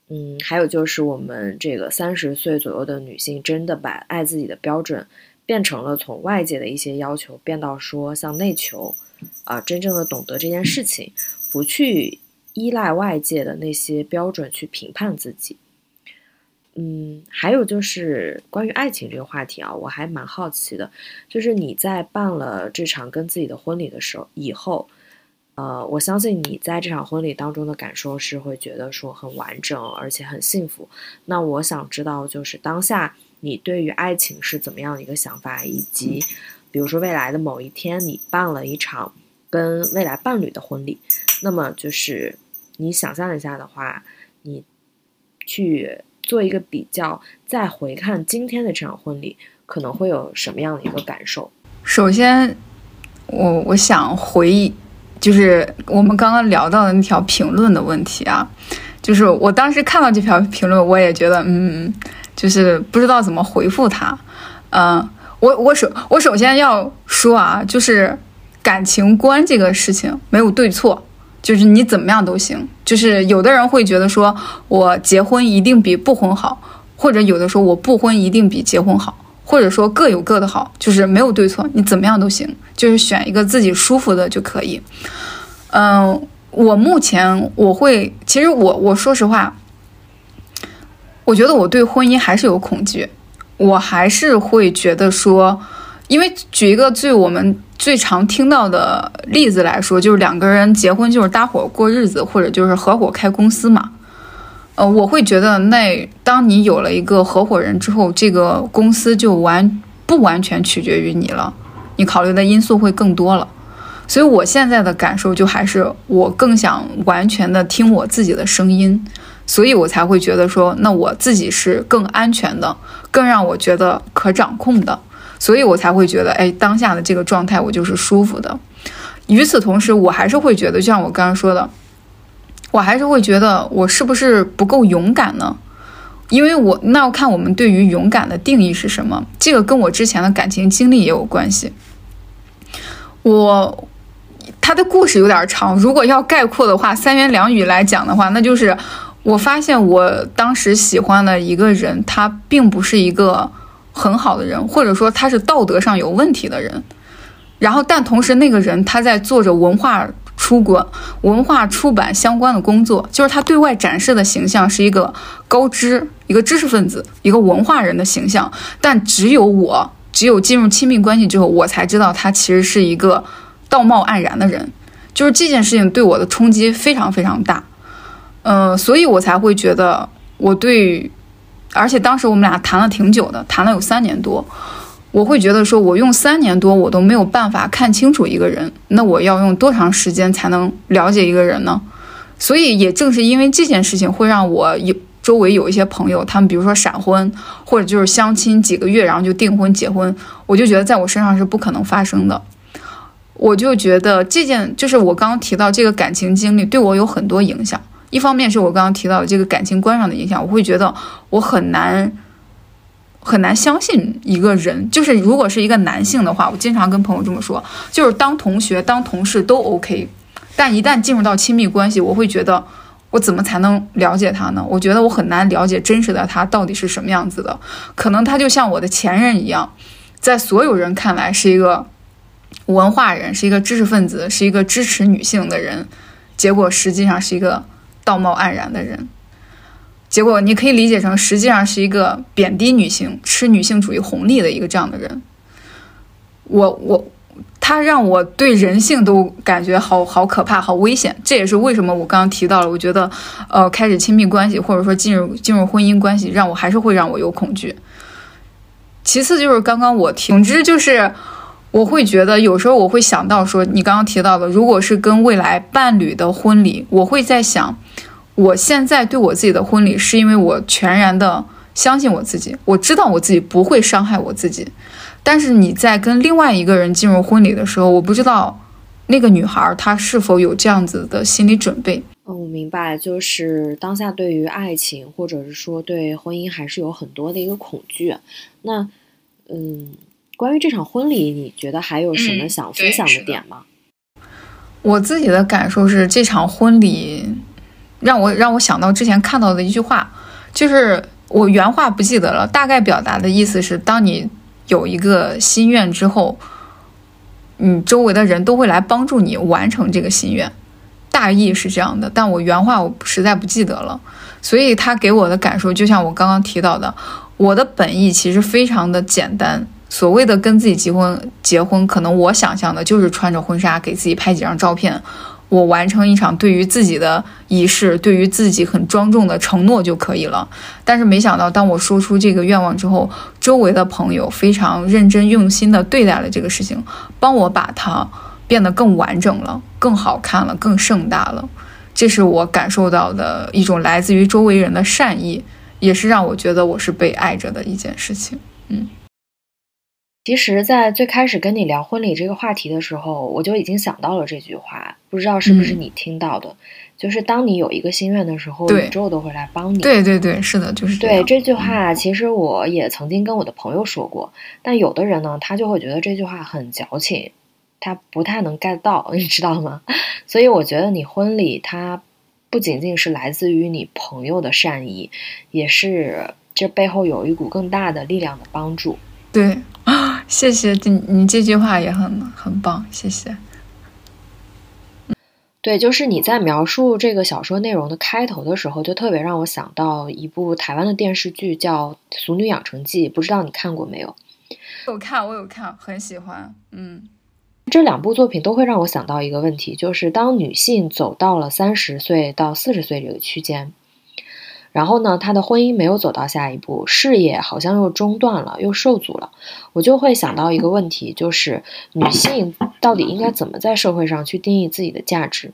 [0.10, 5.06] 嗯，还有就是我们这个三十岁左右的女性，真的把爱自己的标准
[5.46, 8.96] 变成了从外界的一些要求变到说向内求
[9.44, 11.12] 啊，真正的懂得这件事情，
[11.52, 12.20] 不去。
[12.54, 15.58] 依赖外界的那些标准去评判自己，
[16.76, 20.92] 嗯，还有就是关于爱情这个话题啊，我还蛮好奇的，
[21.28, 24.88] 就是你在办了这场跟自己的婚礼的时候以后，
[25.56, 30.88] 呃，我相信你在这场婚礼当中的感受是会觉得说很完整，而且很幸福。
[31.26, 36.24] 那我想知道，就是当下你对于爱情是怎么样的一个想法，以及
[36.70, 39.14] 比如说未来的某一天你办了一场
[39.50, 41.00] 跟未来伴侣的婚礼，
[41.42, 42.38] 那么就是。
[42.78, 44.04] 你想象一下的话，
[44.42, 44.64] 你
[45.46, 51.52] 去做一个比较，再回看今天的这场婚礼，可能会有什么样的一个感受？
[51.84, 52.56] 首先，
[53.28, 54.74] 我我想回忆，
[55.20, 58.50] 就是我们刚刚聊到的那条评论的问题啊，
[59.02, 61.94] 就是我当时看到这条评论，我也觉得，嗯，
[62.36, 64.18] 就是不知道怎么回复他。
[64.70, 65.08] 嗯，
[65.40, 68.18] 我我首我首先要说啊，就是
[68.62, 71.06] 感情观这个事情没有对错。
[71.44, 74.36] 就是你怎么样都行，就是有的人会觉得说，
[74.70, 76.60] 我结婚一定比不婚好，
[76.96, 84.82] 或者有的说我不婚一定比结婚好，或者说各有各的好，就是没有对错，你怎么样都行，就是选一个自己舒服的就可以。
[85.72, 89.54] 嗯，我目前我会，其实我我说实话，
[91.26, 93.10] 我觉得我对婚姻还是有恐惧，
[93.58, 95.60] 我还是会觉得说，
[96.08, 97.58] 因为举一个最我们。
[97.80, 103.90] 最常听到的例子来说，就是两个人结婚就是搭伙过日子，或者就是合伙开公司嘛。
[104.76, 111.54] 呃，我会觉得，那当你有了一个合伙人之后，这个公司就完不完全取决于你了，
[111.98, 113.46] 你考虑的因素会更多了。
[114.08, 119.04] 所以我现在的感受就还是，我更想完全的听我自己的声音，
[119.46, 122.78] 所以我才会觉得说，那我自己是更安全的，
[123.12, 124.98] 更让我觉得可掌控的。
[125.44, 128.58] 所以我才会觉得，哎，当下的这个状态我就是舒服的。
[129.28, 131.70] 与此同时，我还是会觉得，就像我刚刚说的，
[132.72, 135.58] 我还是会觉得我是不是不够勇敢呢？
[136.30, 139.22] 因为我那要看我们对于勇敢的定义是什么。
[139.38, 141.74] 这个跟我之前的感情经历也有关系。
[143.24, 143.86] 我
[144.62, 148.78] 他的故事有点长，如果要概括的话，三言两语来讲的话，那就是
[149.24, 153.52] 我发现我当时喜欢的一个人，他并不是一个。
[153.94, 156.84] 很好的人，或者说他是道德上有问题的人，
[157.60, 160.92] 然后但同时那个人他在做着文化出国、
[161.22, 165.14] 文化出版相关的工作，就是他对外展示的形象是一个
[165.48, 173.24] 高知、一个知识分子、一个文化人的形象，但只有我，只有进入亲密关系之后，我才知道他其实是一个
[173.70, 174.72] 道貌岸然的人，
[175.14, 177.64] 就是这件事情对我的冲击非常非常大，
[178.42, 181.10] 嗯，所以我才会觉得我对，
[181.74, 184.46] 而且当时我们俩谈了挺久的，谈了有三年多，
[185.12, 191.82] 我会觉得说，我用三年多我都没有办法看清楚一个人，那我要用多长时间才能了解一个人呢？
[192.38, 197.32] 所以也正是因为这件事情，会让我有周围有一些朋友，他们比如说闪婚，
[197.64, 200.14] 或者就是相亲几个月然后就订婚结婚，
[200.46, 202.42] 我就觉得在我身上是不可能发生的。
[203.36, 207.82] 我就觉得这件就是我刚刚提到这个感情经历对我有很多影响。
[208.14, 210.94] 一方面是我刚刚提到的这个感情观上的影响，我会觉得
[211.32, 212.12] 我很难
[213.20, 214.90] 很难相信一个人。
[214.92, 220.08] 就是如果是一个男性的话，我经常跟朋友这么说，就是当同学、当同事都 OK，
[220.56, 222.64] 但一旦进入到亲密关系，我会觉得
[223.10, 224.64] 我怎么才能了解他呢？
[224.70, 227.60] 我觉得我很难了解真实的他到底是什么样子的。
[227.96, 229.74] 可能他就像我的前任一样，
[230.20, 231.88] 在所有人看来是一个。
[232.68, 235.86] 文化人是一个知识分子，是一个支持女性的人，
[236.38, 237.62] 结果实际上是一个
[238.04, 239.08] 道貌岸然的人。
[240.10, 245.22] 结果你可以理解成，实际上是一个贬低女性、吃女性主义红利的一个这样的人。
[246.44, 247.04] 我我，
[247.60, 251.16] 他让我对人性都感觉好好可怕、好危险。
[251.24, 253.10] 这也是为什么我刚刚提到了，我觉得，
[253.50, 257.76] 呃，开始亲密关系或者说进入进入婚姻关系，让我还是会让我有恐惧。
[259.04, 261.12] 其次就是刚刚我提，总之就是。
[261.72, 267.76] 我会觉得有时候我会想到说，你刚刚提到的，如果是跟未来伴侣的婚礼，我会在想，
[268.36, 274.68] 我现在对我自己的婚礼，是因为我全然的相信我自己，我知道我自己不会伤害我自己。
[275.22, 278.60] 但是你在跟另外一个人进入婚礼的时候，我不知道
[279.08, 282.04] 那个女孩她是否有这样子的心理准备。
[282.26, 288.16] 嗯，我明白，就是当下对于爱情或者是说对婚姻还是有很多的一个恐惧。
[288.62, 288.88] 那，
[289.50, 289.92] 嗯。
[290.36, 293.64] 关于这场婚礼，你觉得还有什么想分享的点吗？
[294.82, 297.24] 我自己的感受是，这场婚礼
[298.04, 300.12] 让我让我想到之前看到的一句话，
[300.54, 304.30] 就是我原话不记得了，大概表达的意思是：当你
[304.68, 306.38] 有一个心愿之后，
[307.58, 310.52] 你周围的人都会来帮助你完成这个心愿。
[311.10, 314.00] 大意是这样的，但我原话我实在不记得了，
[314.42, 316.94] 所以他给我的感受就像我刚刚提到的，
[317.38, 319.66] 我的本意其实非常的简单。
[319.90, 325.00] 所谓的跟自己结婚，结婚可能我想象的就是穿着婚纱给自己拍几张照片，
[325.54, 330.50] 我完成一场对于自己的仪式，对于自己很庄重的承诺就可以了。
[330.84, 333.08] 但是没想到，当我说出这个愿望之后，
[333.40, 336.84] 周围的朋友非常认真用心的对待了这个事情，
[337.20, 338.08] 帮我把它
[338.48, 341.48] 变得更完整了，更好看了，更盛大了。
[341.94, 345.44] 这是我感受到的一种来自于周围人的善意，
[345.78, 348.40] 也是让我觉得我是被爱着的一件事情。
[348.70, 348.88] 嗯。
[350.26, 356.56] 其实，在最开始跟你聊婚礼这个话题的时候，我就已经想到了这句话，不知道是不是你听到的，
[356.98, 359.80] 就是当你有一个心愿的时候，宇宙都会来帮你。
[359.80, 361.94] 对对对，是的，就是对这句话。
[361.94, 367.32] 其实我也曾经跟我的朋友说过，但有的人呢，他就会觉得这句话很矫情，
[367.82, 369.82] 他不太能 get 到， 你知道吗？
[370.26, 372.02] 所以我觉得你婚礼它
[372.50, 375.12] 不仅仅是来自于你朋友的善意，
[375.52, 378.98] 也是这背后有一股更大的力量的帮助。
[379.34, 379.58] 对。
[380.24, 383.36] 啊，谢谢你，你这句话也很很棒，谢谢。
[385.62, 394.16] 对，就是你在描述这个小说内容的开头的时候，就特别让我想到一部台湾的电视剧，叫《俗女养成记》，不知道你看过没有？
[394.88, 396.54] 有看，我有看，很喜欢。
[396.72, 397.08] 嗯，
[397.68, 403.72] 这两部作品都会让我想到一个问题，就是当女性走到了三十岁到四十岁这个区间。
[404.74, 409.32] 然后呢，他的婚姻没有走到下一步，事业好像又中断了，又受阻了。
[409.72, 411.62] 我就会想到一个问题，就是
[411.92, 415.54] 女性到底应该怎么在社会上去定义自己的价值？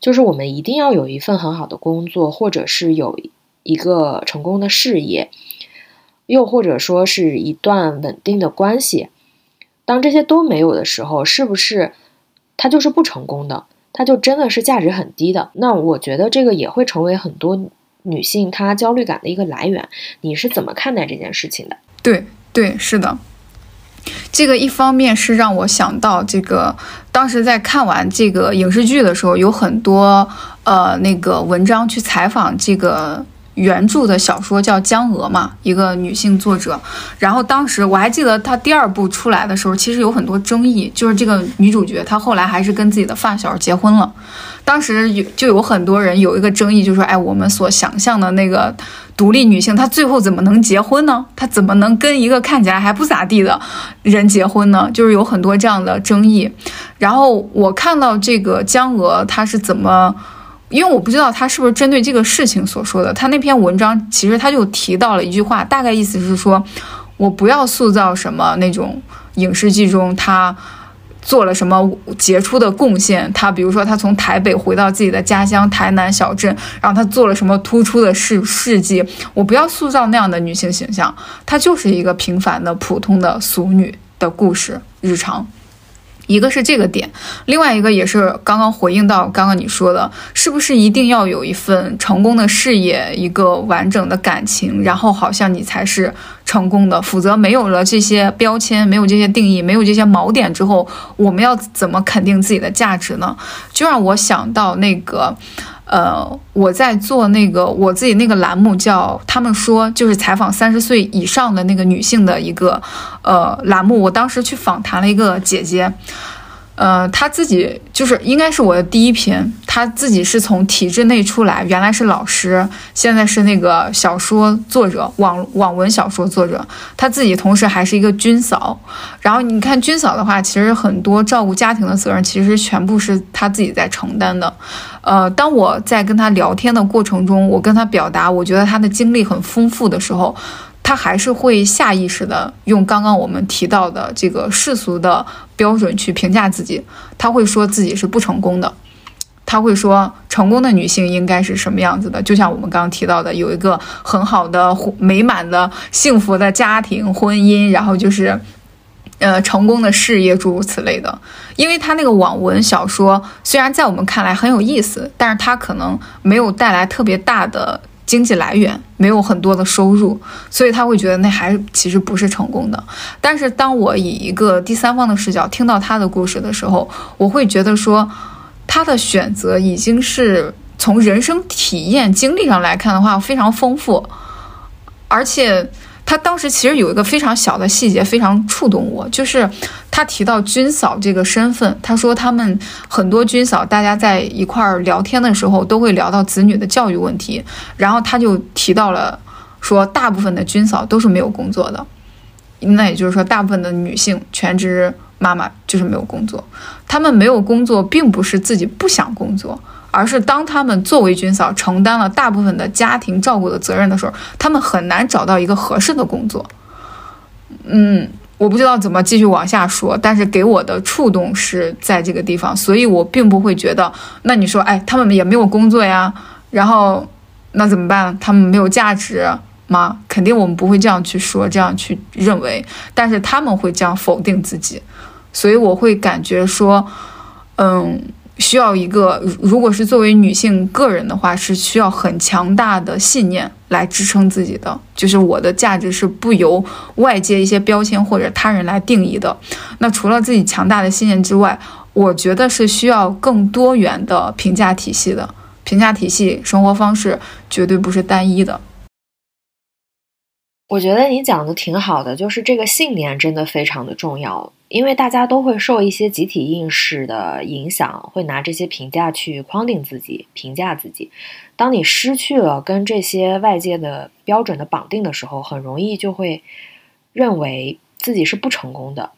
[0.00, 3.20] 就是我们一定要有一份很好的工作，或者是有
[3.62, 5.30] 一个成功的事业，
[6.26, 9.10] 又或者说是一段稳定的关系。
[9.84, 11.92] 当这些都没有的时候，是不是
[12.56, 13.66] 他就是不成功的？
[13.92, 15.50] 他就真的是价值很低的？
[15.52, 17.70] 那我觉得这个也会成为很多。
[18.02, 19.88] 女性她焦虑感的一个来源，
[20.20, 21.76] 你是怎么看待这件事情的？
[22.02, 23.16] 对对，是的，
[24.32, 26.74] 这个一方面是让我想到这个，
[27.12, 30.28] 当时在看完这个影视剧的时候，有很多
[30.64, 33.24] 呃那个文章去采访这个
[33.54, 36.80] 原著的小说叫《江娥》嘛，一个女性作者。
[37.18, 44.10] 然后当时我还记得她第二部出来的时候，其实有很多争议，就是这个女主角她后来还是跟自己的发小结婚了。
[44.64, 48.74] 当时有就有很多人有一个争议，就是说：“哎，我们所想象的那个
[49.16, 51.24] 独立女性，她最后怎么能结婚呢？
[51.34, 53.60] 她怎么能跟一个看起来还不咋地的
[54.02, 56.48] 人结婚呢？”就是有很多这样的争议。
[56.98, 60.14] 然后我看到这个江娥，她是怎么？
[60.68, 63.12] 因为我不知道她是不是针对这个事情所说的。
[63.12, 66.62] 她那篇文章其实她就提到了一句话，大概意思是说，
[67.16, 69.02] 我不要塑造什么那种
[69.34, 70.54] 影视剧中她。
[71.22, 73.30] 做了什么杰出的贡献？
[73.32, 79.04] 他比如说，他从台北回到自己的家乡台南小镇，然后他做了什么突出的事事迹？
[79.34, 81.14] 我不要塑造那样的女性形象，
[81.44, 85.46] 她就是一个平凡的、普通的俗女的故事日常。
[86.30, 87.10] 一个是这个点，
[87.46, 96.14] 另外一个也是刚刚回应到刚刚你说的，是不是一定要有一份成功的事业，一个完整的感情，然后好像你才是
[96.44, 97.02] 成功的？
[97.02, 103.36] 否则没有了这些标签，没有这些定义，没有这些锚点之后，我们要怎么肯定自己的价值呢？
[103.72, 105.36] 就让我想到那个。
[105.90, 112.80] 呃，我在做那个我自己那个栏目叫他们说，就是采访三十岁以上的那个女性的一个
[113.22, 114.00] 呃栏目。
[114.00, 115.92] 我当时去访谈了一个姐姐。
[116.80, 119.52] 呃，他自己就是应该是我的第一篇。
[119.66, 126.66] 他自己是从体制内出来，原来是老师，现在是那个小说作者，网网文小说作者。
[126.96, 128.80] 他自己同时还是一个军嫂。
[129.20, 134.50] 然后你看军嫂的话，其实很多照顾家庭的责任，其实全部是他自己在承担的。
[135.02, 140.34] 呃，当我在跟他聊天的过程中，我跟他表达，我觉得他的经历很丰富的时候。
[140.82, 145.24] 他还是会下意识的用刚刚我们提到的这个世俗的
[145.54, 146.84] 标准去评价自己。
[147.16, 148.72] 他会说自己是不成功的，
[149.46, 152.20] 他会说成功的女性应该是什么样子的？
[152.22, 158.40] 就像我们刚刚提到的，有一个很好的、美满的、幸福的家庭婚姻，然后就是，
[159.18, 161.16] 呃，成功的事业，诸如此类的。
[161.56, 167.80] 因为他那个网文小说虽然在我们看来很有意思，但是他可能没有带来特别大的。
[168.10, 172.84] 经济来源没有很多的收入，所以他会觉得那还其实不是成功的。
[173.20, 178.10] 但是当我以一个第三方的视角听到他的故事的时候，我会觉得说，
[178.66, 184.04] 他的选择已经是从人生体验经历上来看的话非常丰富，
[185.06, 185.70] 而且。
[186.06, 189.48] 他当时其实有一个非常小的细节，非常触动我，就是
[190.00, 191.78] 他提到军嫂这个身份。
[191.82, 197.44] 他说他们很多军嫂，大家在一块儿聊天的时候，都会聊到子女的教育问题。
[197.76, 199.18] 然后他就提到了，
[199.60, 201.86] 说大部分的军嫂都是没有工作的，
[202.60, 206.42] 那也就是说，大部分的女性全职妈妈就是没有工作。
[206.88, 209.60] 他们没有工作，并不是自己不想工作。
[209.90, 216.48] 而是当他们作为军嫂承担了大部分的家庭照顾的责任的时候，他们很难找到一个合适的工作。
[217.64, 218.08] 嗯，
[218.40, 226.10] 我不知道怎么继续往下说，但是给我的触动是在这个地方，所以我并不会觉得，那你说，哎，他们也没有工作呀，
[226.50, 227.06] 然后
[227.52, 228.18] 那怎么办？
[228.18, 229.30] 他们没有价值
[229.66, 229.98] 吗？
[230.08, 232.64] 肯定我们不会这样去说，这样去认为，
[232.94, 234.82] 但是他们会这样否定自己，
[235.34, 236.86] 所以我会感觉说，
[237.56, 238.00] 嗯。
[238.40, 244.80] 需要一个，如果是作为女性个人的话，是需要很强大的信念来支撑自己的。
[244.96, 246.64] 就是我的价值是不由
[246.96, 249.36] 外界一些标签或者他人来定义的。
[249.78, 251.56] 那除了自己强大的信念之外，
[251.92, 255.28] 我觉得是需要更多元的评价体系的。
[255.62, 257.18] 评价体系、生活方式
[257.48, 258.60] 绝对不是单一的。
[260.68, 264.52] 我觉得你讲的挺好的，就是这个信念真的非常的重要。
[264.70, 271.10] 因为大家都会受一些集体意识的影响，会拿这些评价去框定自己、评价自己。
[271.56, 276.44] 当你失去了跟这些外界的标准的绑定的时候，很容易就会
[277.12, 279.10] 认为自己是不成功的。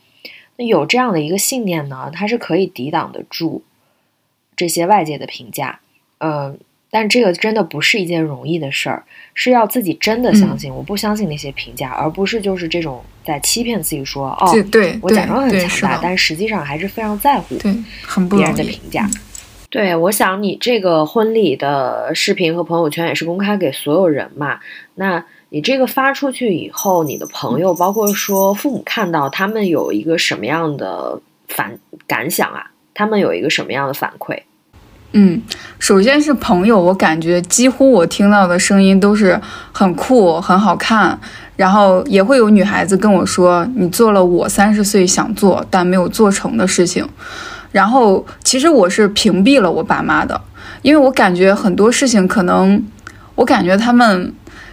[0.57, 3.63] 那有这样的一个信念呢，它是可以抵挡得住
[4.57, 5.81] 这些外界的评价。
[6.19, 6.59] 嗯。
[6.95, 17.57] 但这个真的不是一件容易的事儿，是要自己真的相信，我不相信那些评价，而不是就是这种在欺骗自己说，哦，对，我假装很强大，但实际上还是非常在乎
[18.29, 19.09] 别人的评价。
[19.71, 24.61] 对，我想你这个婚礼的视频和朋友圈也是公开给所有人嘛，
[24.97, 31.19] 那你这个发出去以后，你的朋友包括说父母看到，他们有一个什么样的
[31.49, 32.71] 反感想啊？
[32.93, 34.39] 他们有一个什么样的反馈？
[35.13, 35.41] 嗯，
[35.79, 39.39] 首先是朋友，我感觉几乎我听到的声音都是
[39.71, 41.19] 很酷、很好看，
[41.57, 47.07] 然后也会有女孩子跟我说：“你做了我三十岁想做但没有做成的事情。”
[47.73, 50.41] 然后其实我是屏蔽了我爸妈的，
[50.83, 52.83] 因为我感觉很多事情可能
[53.35, 54.33] 我感觉他们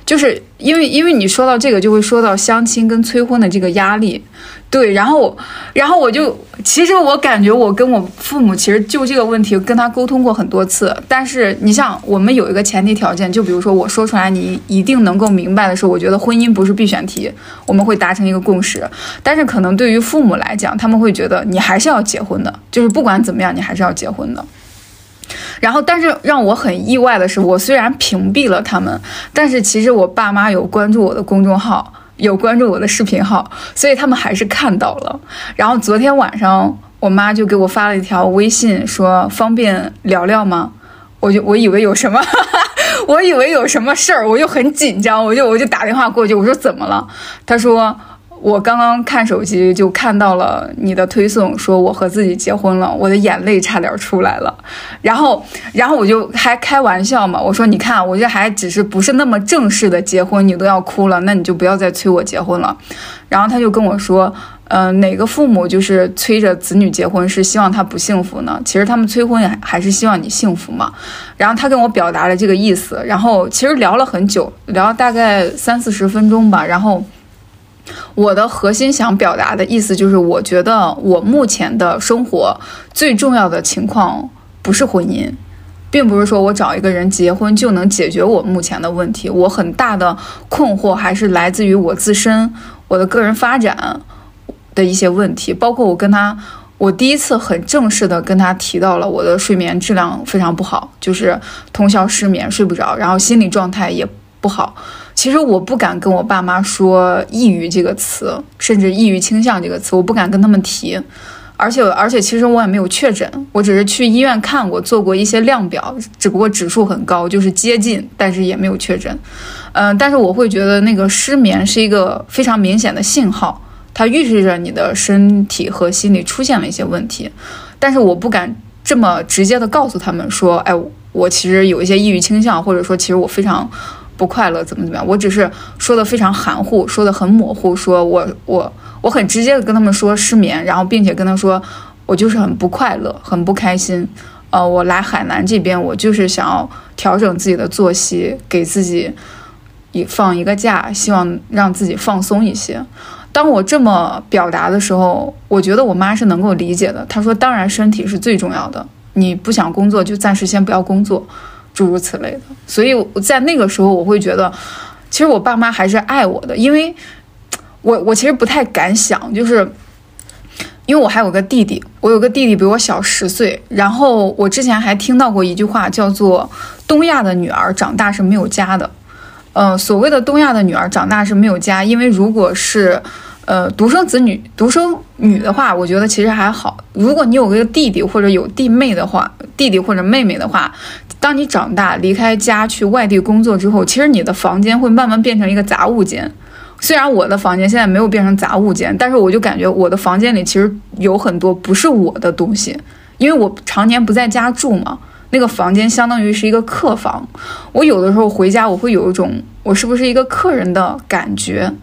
[0.09, 4.23] 就是因为因为你说到这个，就会说到相亲跟催婚的这个压力。
[4.71, 5.37] 对，然后，
[5.71, 17.31] 然后我就，其实我感觉我跟我父母其实就这个问题跟他沟通过很多次，但是你像我们有一个前提条件，就比如说我说出来你一定能够明白的是，我觉得婚姻不是必选题，
[17.67, 18.83] 我们会达成一个共识。
[19.21, 24.43] 但是可能对于父母来讲，他们会觉得你还是要结婚的，就是不管怎么样，你还是要结婚的。
[25.59, 28.99] 然后，但是让我很意外的是，我虽然屏蔽了他们，
[29.33, 31.93] 但是其实我爸妈有关注我的公众号。
[32.19, 35.17] 有关注我的视频号，所以他们还是看到了。
[35.55, 40.73] 然后昨天晚上，我妈就给我发了一条微信，说方便聊聊吗？
[41.21, 42.21] 我就我以为有什么，
[43.07, 47.07] 我以为有什么事儿，我就很紧张，我就我就打电话过去，我说怎么了？
[47.45, 47.97] 她说。
[48.41, 54.53] 我刚刚看手机就看到了你的推送，说我和自己结婚了，我的眼泪差点出来了。
[55.01, 62.75] 然后，然后我就还开玩笑嘛，我说你看，我这还只是不是那么正式的结婚，你都要哭了，那你就不要再催我结婚了。
[63.27, 64.33] 然后他就跟我说，
[64.69, 68.59] 嗯，哪个父母就是催着子女结婚是希望他不幸福呢？
[68.63, 70.91] 其实他们催婚也还是希望你幸福嘛。
[71.37, 77.03] 然后他跟我表达了这个意思，然后其实聊了很久，聊了大概三四十分钟吧，然后。
[78.15, 82.59] 我的核心想表达的意思就是，我觉得我目前的生活
[82.93, 84.29] 最重要的情况
[84.61, 85.31] 不是婚姻，
[85.89, 89.29] 并不是说我找一个人结婚就能解决我目前的问题。
[89.29, 90.15] 我很大的
[90.47, 92.53] 困惑还是来自于我自身，
[92.87, 94.01] 我的个人发展
[94.75, 96.37] 的一些问题，包括我跟他，
[96.77, 101.39] 我第一次很正式的跟他提到了我的睡眠质量非常不好，就是
[101.73, 104.07] 通宵失眠睡不着，然后心理状态也
[104.39, 104.75] 不好。
[105.19, 110.97] 其实我不敢跟我爸妈说抑郁这个词，甚至抑郁倾向这个词，我不敢跟他们提。
[111.57, 119.13] 而且，而且，其实我也没有确诊，我只是去医院看过，做过一些量表，只不过指数很高，就是接近，但是也没有确诊。
[119.73, 123.61] 嗯，但是我会觉得那个失眠是一个非常明显的信号，
[123.93, 127.29] 它预示着你的身体和心理出现了一些问题。
[127.77, 128.55] 但是我不敢
[128.85, 130.73] 这么直接的告诉他们说，哎，
[131.11, 133.69] 我其实有一些抑郁倾向，或者说其实我非常。
[134.19, 135.07] 不快乐怎么怎么样？
[135.07, 141.61] 我只是说的非常含糊，说的很模糊，说我我我很直接的跟他们说失眠，然后并且跟他说
[142.05, 144.05] 我就是很不快乐，很不开心。
[144.49, 149.09] 呃，我来海南这边，我就是想要调整自己的作息，给自己
[149.93, 152.83] 一放一个假，希望让自己放松一些。
[153.31, 157.05] 当我这么表达的时候，我觉得我妈是能够理解的。
[157.07, 161.25] 她说：“当然，身体是最重要的，你不想工作就暂时先不要工作。”
[161.79, 164.51] 诸如此类的，所以我在那个时候，我会觉得，
[165.09, 166.93] 其实我爸妈还是爱我的，因为，
[167.81, 169.59] 我我其实不太敢想，就是
[170.87, 176.51] 因为我还有个弟弟，我有个弟弟比我小十岁，然后我之前还听到过一句话，叫做
[176.85, 178.91] “东亚的女儿长大是没有家的”，
[179.53, 183.01] 呃，所谓的东亚的女儿长大是没有家，因为如果是。
[183.49, 186.77] 呃，独生子女、独生女的话，我觉得其实还好。
[186.93, 190.71] 如果你有个弟弟或者有弟妹的话，弟弟或者妹妹的话，
[191.19, 196.31] 当你长大离开家去外地工作之后，其实你的房间会慢慢变成一个杂物间。
[196.79, 202.79] 虽然我的房间现在没有变成杂物间，但是我就感觉我的房间里其实有很多不是我的东西，
[203.17, 204.99] 因为我常年不在家住嘛。
[205.31, 207.27] 那个房间相当于是一个客房，
[207.71, 211.73] 我有的时候回家，我会有一种我是不是一个客人的感觉。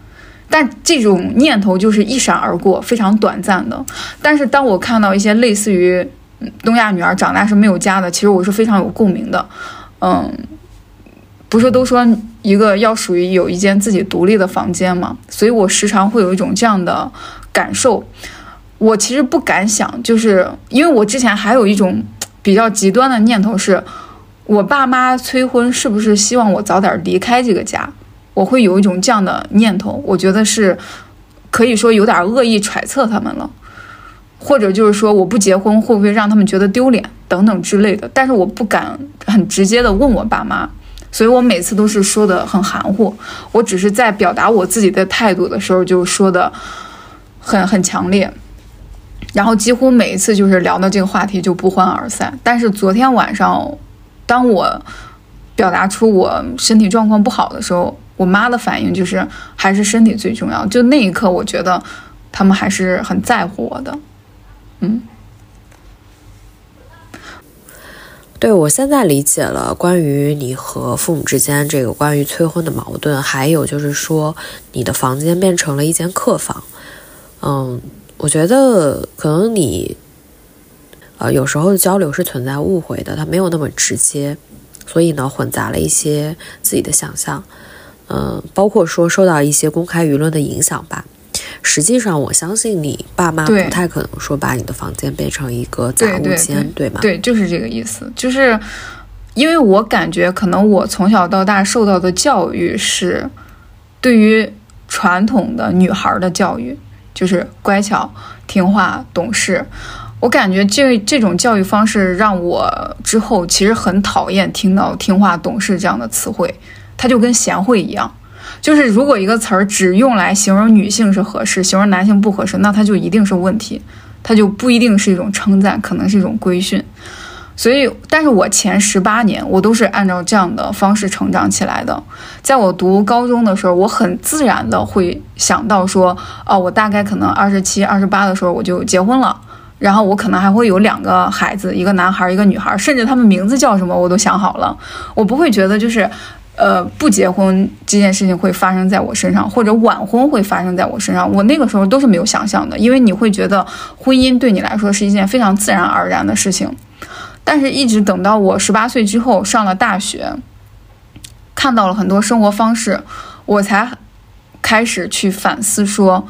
[0.49, 3.85] 但这种念头就是一闪而过，非常短暂的。
[4.21, 6.07] 但是当我看到一些类似于
[6.63, 9.45] 东亚女儿长大是没有家的，其实我是非常有共鸣的。
[9.99, 10.31] 嗯，
[11.49, 12.07] 不是都说
[12.41, 15.17] 一个要属于有一间自己独立的房间吗？
[15.27, 17.11] 所以我时常会有一种这样的
[17.51, 18.07] 感受。
[18.77, 22.03] 我其实不敢想，就是因为我之前还有一种
[22.41, 23.83] 比较极端的念头，是
[24.45, 27.89] 我爸妈催婚是不是希望我早点离开这个家？
[28.37, 30.77] 我会有一种这样的念头，我觉得是
[31.49, 33.49] 可以说有点恶意揣测他们了，
[34.37, 38.07] 或者就是说我不结婚会不会让他们觉得丢脸等等之类的。
[38.13, 40.69] 但是我不敢很直接的问我爸妈，
[41.11, 43.11] 所以我每次都是说的很含糊。
[43.51, 46.53] 我只是在表达我自己的态度的时候就说的
[47.39, 48.31] 很很强烈，
[49.33, 52.37] 然后几乎每一次就是聊到这个话题就不欢而散。
[52.43, 53.67] 但是昨天晚上，
[54.27, 54.79] 当我
[55.55, 60.65] 表达出我身体状况不好的时候，我妈的反应就是还是身体最重要。
[60.65, 61.81] 就那一刻，我觉得
[62.31, 63.97] 他们还是很在乎我的。
[64.81, 65.01] 嗯，
[68.39, 74.35] 对我现在理解了关于你和父母之间这个关于催婚的矛盾，还有就是说
[74.73, 76.63] 你的房间变成了一间客房。
[77.41, 77.81] 嗯，
[78.17, 79.95] 我觉得可能你
[81.17, 84.37] 呃有时候的交流是存在误会的，它没有那么直接。
[84.85, 87.43] 所以呢，混杂了一些自己的想象，
[88.09, 91.05] 嗯，包括说受到一些公开舆论的影响吧。
[91.61, 96.99] 实际上，我相信你爸妈不太可能说把你的房间变成一个杂物间，对吗？
[97.01, 98.11] 对，就是这个意思。
[98.15, 98.57] 就是
[99.33, 103.29] 因为我感觉，可能我从小到大受到的教育是
[103.99, 104.51] 对于
[104.87, 106.77] 传统的女孩的教育，
[107.13, 108.11] 就是乖巧、
[108.47, 109.65] 听话、懂事。
[110.19, 116.51] 我感觉这这种教育方式让我之后其实很讨厌听到“听话”“懂事”这样的词汇，
[116.97, 118.11] 它就跟贤惠一样。
[118.59, 123.81] 就是如果一个词儿只用来形容女性是合适，形容男性不合适，那它就一定是问题，
[124.23, 126.83] 它就不一定是一种称赞，可能是一种规训。
[127.55, 132.01] 所以，但是我前十八年我都是按照这样的方式成长起来的。
[132.41, 139.35] 在我读高中的时候，我很自然的会想到说，哦，我大概可能二十七、二十八的时候我就结婚了，
[139.77, 144.77] 然后我可能还会有两个孩子，一个男孩，一个女孩，甚至他们名字叫什么我都想好了。
[145.15, 146.09] 我不会觉得就是。
[146.57, 153.63] 呃，不结婚这件事情会发生在我身上，或者晚婚会发生在我身上，我那个时候都是没有想象的，因为你会觉得
[153.95, 156.75] 婚姻对你来说是一件非常自然而然的事情。
[157.43, 160.33] 但是，一直等到我十八岁之后上了大学，
[161.53, 162.99] 看到了很多生活方式，
[163.45, 163.89] 我才
[164.59, 166.27] 开始去反思：说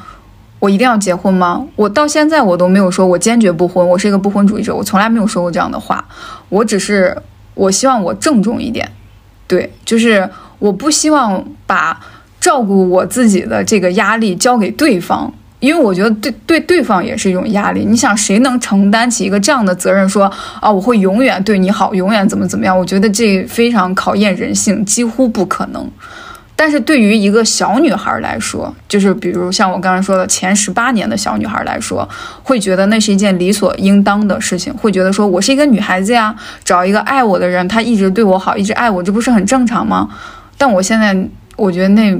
[0.59, 1.65] 我一定要结婚吗？
[1.77, 6.05] 我到现在我都没有说我坚决不婚，我是一个不婚主义者，我从来没有说过这样的话。
[6.49, 7.17] 我只是
[7.53, 8.91] 我希望我郑重一点。
[9.47, 10.29] 对，就是
[10.59, 11.99] 我不希望把
[12.39, 17.83] 照顾我自己的这个压力交给对方，因为我觉得对对对方也是一种压力。
[17.85, 20.07] 你想，谁能承担起一个这样的责任？
[20.07, 22.77] 说啊，我会永远对你好，永远怎么怎么样？
[22.77, 25.89] 我觉得这非常考验人性，几乎不可能。
[26.59, 32.09] 但是对于一个小女孩来说，就是比如像我刚才说的前十八年的小女孩来说，
[32.41, 36.35] 会觉得那是一件理所应当的事情，会觉得说我是一个女孩子呀，
[36.65, 40.09] 找一个爱我的人，他一直对我好，一直爱我，这不是很正常吗？
[40.57, 41.15] 但我现在
[41.55, 42.19] 我觉得那，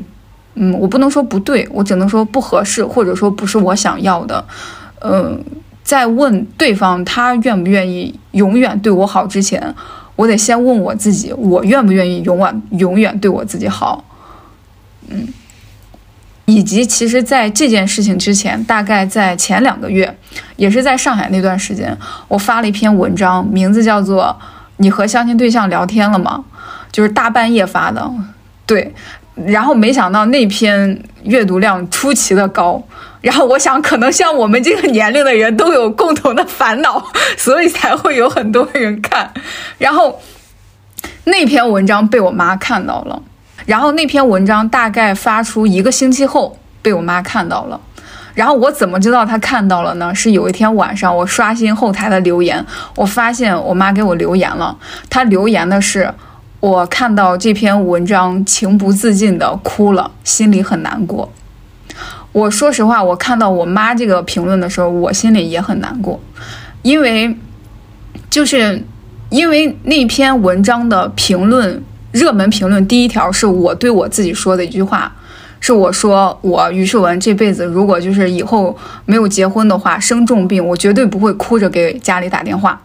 [0.54, 4.46] 嗯，我不能说不对，我只能说不合适，或者说不是我想要的。
[5.02, 5.44] 嗯，
[5.84, 9.74] 在问对方他愿不愿意永远对我好之前，
[10.16, 14.04] 我得先问我自己，我愿不愿意永远永远对我自己好。
[15.10, 15.28] 嗯，
[16.46, 20.18] 以及其实，在这件事情之前，大概在前两个月，
[20.56, 21.98] 也是在上海那段时间，
[22.28, 24.36] 我发了一篇文章，名字叫做
[24.78, 26.46] 《你和相亲对象聊天了吗》，
[26.92, 28.12] 就是大半夜发的，
[28.66, 28.94] 对。
[29.46, 32.84] 然后没想到那篇阅读量出奇的高，
[33.22, 39.32] 然后我想，可能像我们这个年龄的人都有共同的烦恼， 所以才会有很多人看。
[39.78, 40.20] 然后
[41.26, 43.22] 那篇文章被我妈看到了。
[43.68, 47.78] 然后那篇文章大概发出一个星期后被我妈看到了，
[48.34, 50.16] 然后我怎么知道她看到了呢？
[50.16, 52.66] 是有一天晚上我刷新后台的留言，
[52.96, 54.78] 我发现我妈给我留言了。
[55.10, 56.10] 她留言的是
[56.62, 61.30] 我看到这篇文章情不自禁的哭了，心里很难过。
[62.32, 66.18] 我说实话，我看到我妈这个评论的时候，我心里也很难过，
[66.84, 67.38] 因为
[68.30, 68.82] 就是
[69.30, 71.84] 因为那篇文章的评论。
[72.12, 75.14] 热门评论第一条是我对我自己说的一句话，
[75.60, 82.82] 是我说我于世文这辈子如果就是以后没有结婚的话，生重病，我绝对不会哭着给家里打电话。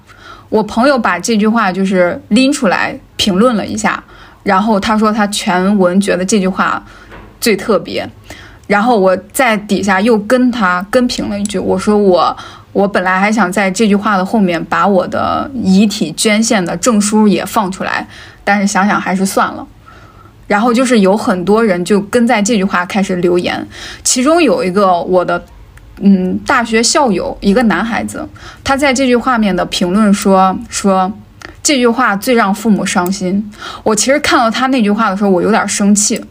[0.49, 4.03] 我朋友把这句话就是拎出来评论了一下，
[4.43, 6.85] 然后他说他全文觉得这句话
[7.41, 8.07] 最特别，
[8.67, 12.37] 然后我在底下又跟他跟评了一句，我说我
[12.73, 18.07] 我本来还想在这句话的后面把我的遗体捐献的证书也放出来。
[18.45, 19.67] 但是想想还是算了，
[20.47, 23.67] 然后就是有很多人就跟在这句话开始留言，
[24.03, 25.43] 其中有一个我的，
[26.01, 28.29] 嗯，大学校友，一个男孩子，
[28.65, 31.13] 他在这句话面的评论说说
[31.63, 33.51] 这句话最让父母伤心。
[33.85, 36.23] 我其实看到他那句话的时候，我有点生气，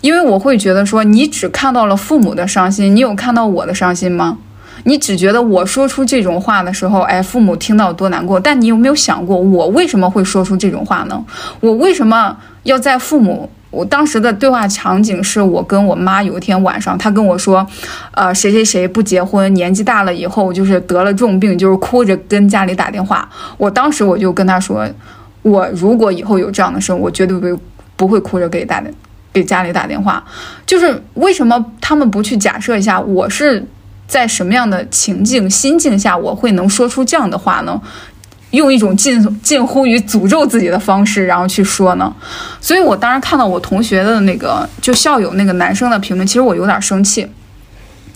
[0.00, 4.38] 因为我会觉得说你只看到了父母的伤心，你有看到我的伤心吗？
[4.84, 8.38] 你只觉得我说出这种话的时候，哎，父母听到多难过。
[8.38, 11.24] 但你有没有想过，我为什么会说出这种话呢？
[11.60, 13.50] 我为什么要在父母？
[13.70, 17.66] 我当时的对话场景是我跟我妈有一天晚上，她跟我说，
[18.12, 23.28] 呃，谁谁谁不结婚，年纪大了以后就是得了重病，就是哭着跟家里打电话。
[23.58, 24.88] 我当时我就跟她说，
[25.42, 27.60] 我如果以后有这样的事，我绝对不
[27.94, 28.82] 不会哭着给打
[29.34, 30.24] 给家里打电话。
[30.64, 33.66] 就是为什么他们不去假设一下，我是？
[34.08, 37.80] 在什么样的情境、心境下，我会能说出这样的话呢？
[38.50, 42.10] 用一种近近乎于诅咒自己的方式，然后去说呢？
[42.60, 47.30] 所以我当时看到我同学的那个就校友那个男生的评论，其实我有点生气。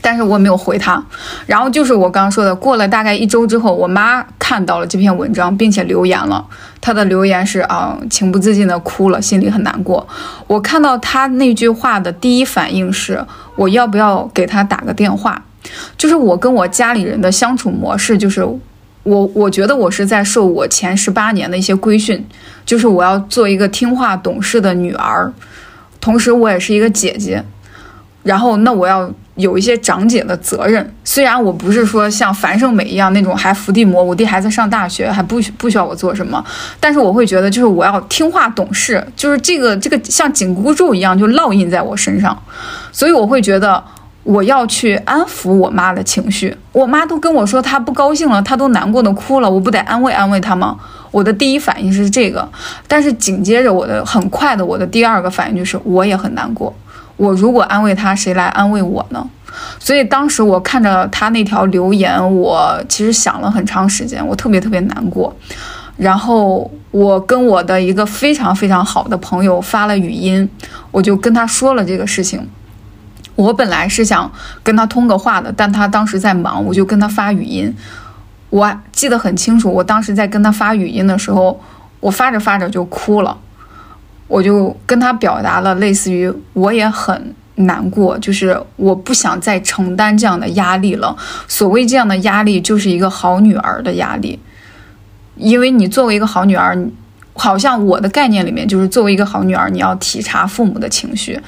[0.05, 1.01] 但是我也没有回他。
[1.47, 6.45] 然后就是我刚刚说的，过了大概一周之后，我妈看到了这篇文章，并且留言了。
[6.81, 10.05] 她的留言是啊，情不自禁的哭了，心里很难过。
[10.49, 13.25] 我看到她那句话的第一反应是，
[13.55, 15.41] 我要不要给她打个电话？
[15.97, 18.45] 就是我跟我家里人的相处模式，就是
[19.03, 22.25] 我我觉得我是在受我前十八年的一些规训，
[22.65, 25.33] 就是我要做一个听话懂事的女儿，
[26.01, 27.45] 同时我也是一个姐姐。
[28.23, 30.95] 然后，那我要有一些长姐的责任。
[31.03, 36.41] 虽然我不是说像樊胜美一样那种还伏地魔，我弟还在上大学，还不需不需要我做什么，
[36.79, 42.41] 但是我会觉得，就是我要听话懂事，就是这个这个像紧箍咒一样就烙印在我身上。
[42.93, 43.83] 所以我会觉得，
[44.25, 46.57] 我要去安抚我妈的情绪。
[46.73, 50.77] 我妈都跟我说她不高兴了，她都难过的哭了，我不得安慰安慰她吗？
[51.11, 52.49] 我的第一反应是这个，
[52.89, 56.75] 但是紧接着我的很快的，我的第二个反应就是我也很难过。
[57.17, 59.29] 我如果安慰她，谁来安慰我呢？
[59.79, 65.35] 所以当时我看着他那条留言，我其实想了很长时间，我特别特别难过。
[65.99, 70.49] 然后我跟我的一个非常非常好的朋友发了语音，
[70.91, 72.49] 我就跟他说了这个事情。
[73.43, 74.31] 我本来是想
[74.63, 77.75] 跟他通个话的，但他当时在忙，我就跟他发语音。
[78.51, 81.61] 我记得很清楚，我当时在跟他发语音的时候，
[82.01, 83.37] 我发着发着就哭了。
[84.29, 91.17] 我就跟他表达了类似于我也很难过，就是我不想再承担这样的压力了。
[91.49, 94.39] 所谓这样的压力，就是一个好女儿的压力，
[95.37, 96.79] 因为你作为一个好女儿，
[97.35, 101.39] 好像我的概念里面就是作为一个好女儿，你要体察父母的情绪，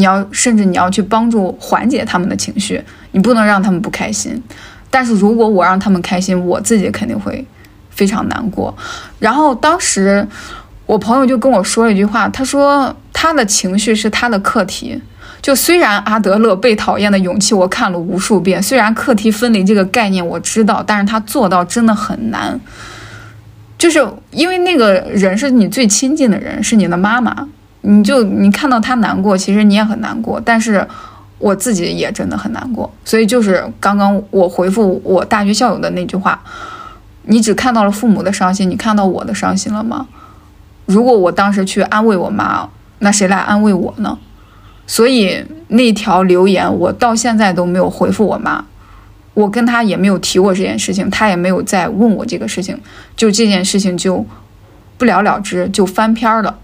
[0.00, 2.82] 你要甚至你要去帮助缓解他们的情绪，
[3.12, 4.42] 你不能让他们不开心。
[4.90, 7.46] 但是如果我让他们开心，我自己肯定会
[7.90, 8.74] 非常难过。
[9.18, 10.26] 然后当时。
[10.86, 15.00] 我朋友就跟我说了一句话，他说他的情绪是他的课题。
[15.40, 22.58] 就虽然阿德勒被讨厌的勇气我看了无数遍，虽然课题分离这个概念我知道，但是他做到真的很难。
[23.78, 27.46] 就是因为那个人是你最亲近的人，是你的妈妈，
[27.82, 30.40] 你就你看到他难过，其实你也很难过。
[30.44, 30.86] 但是
[31.38, 36.42] 我自己也真的很难过，所以就是刚刚我回复我大学校友的那句话：
[37.22, 40.06] 你只看到了父母的伤心，你看到我的伤心了吗？
[40.84, 42.68] 如果我当时去安慰我妈，
[42.98, 44.18] 那谁来安慰我呢？
[44.86, 48.64] 所以那条留言我到现在都没有回复我妈，
[49.34, 52.78] 我跟她也没有提过这件事情，她也没有再问我这个事情，
[53.16, 54.26] 就这件事情就
[54.98, 56.58] 不了了之，就翻篇了。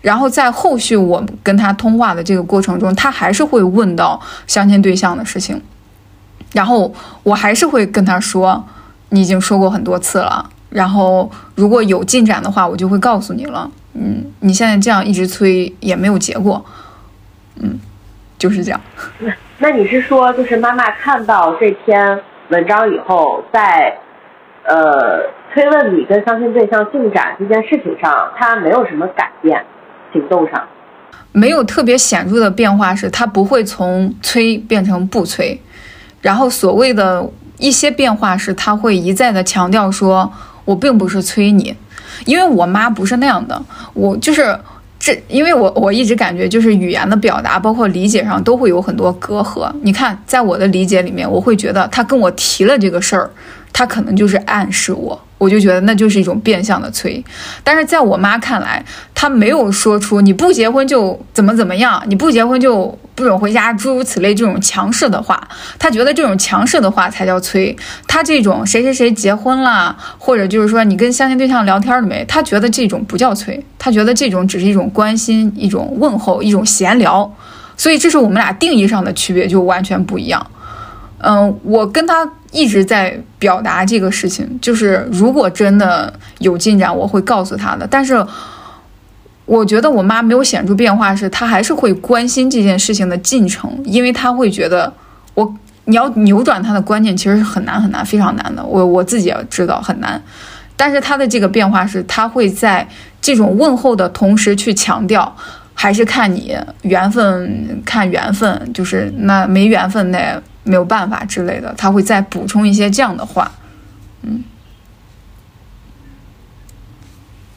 [0.00, 5.60] 然后在后续我跟他通话的这个过程中，他还是会问到相亲对象的事情，
[6.52, 6.92] 然后
[7.22, 8.64] 我还是会跟他说，
[9.10, 10.48] 你已经说过很多次了。
[10.70, 13.70] 然后如果有进展的话，我就会告诉你了。
[13.94, 16.64] 嗯，你现在这样一直催也没有结果。
[17.56, 17.80] 嗯，
[18.36, 18.80] 就是这样。
[19.18, 22.20] 那那你是说，就是妈妈看到这篇
[22.50, 23.98] 文章以后，在
[24.64, 25.22] 呃
[25.52, 29.64] 催问你跟相亲对象进展这件事情上，她没有什么改变，
[30.12, 30.62] 行动上
[31.32, 35.60] 没有特别显著的变化，是他不会从催变成不催。
[36.20, 37.28] 然后所谓的
[37.58, 40.32] 一些变化是，他会一再的强调说。
[40.68, 41.74] 我并不是催你，
[42.26, 43.58] 因为我妈不是那样的。
[43.94, 44.54] 我就是
[44.98, 49.72] 这，因为我我一直感觉就是语言的表达，包括理解上都会有很多隔阂。
[49.80, 53.30] 你看，在我的理解里面，我会觉得他跟我提了这个事儿，
[53.72, 55.18] 他可能就是暗示我。
[55.38, 57.24] 我就觉得那就是一种变相的催，
[57.64, 58.84] 但是在我妈看来，
[59.14, 67.76] 她没有说出你不结婚就怎么怎么样，你不结婚就不准回家，诸如此类这种强势的话，她觉得这种强势的话才叫催。
[68.06, 77.32] 她这种谁谁谁结婚了，或者就是说你跟相亲对象聊天了没，她觉得这种不叫催，她觉得这种只是一种关心、一种问候、一种闲聊。
[77.76, 80.44] 所以这是我们俩定义上的区别，就完全不一样。
[81.18, 87.86] 嗯，我跟她一直在表达这个事情，就是如果真的有进展，我会告诉他的。
[87.86, 88.24] 但是，
[89.44, 94.90] 我觉得我妈没有显著变化，是她还是会关心这件事情的进程，因为她会觉得
[95.34, 98.64] 我你要扭转她的观念，其实是很难很难，非常难的。
[98.64, 100.22] 我我自己也知道很难，
[100.74, 102.88] 但是她的这个变化是，她会在
[103.20, 105.34] 这种问候的同时去强调，
[105.74, 110.40] 还是看你缘分，看缘分，就是那没缘分那。
[110.68, 113.50] 没有办法之类的，他会再补充一些这样的话，
[114.22, 114.44] 嗯，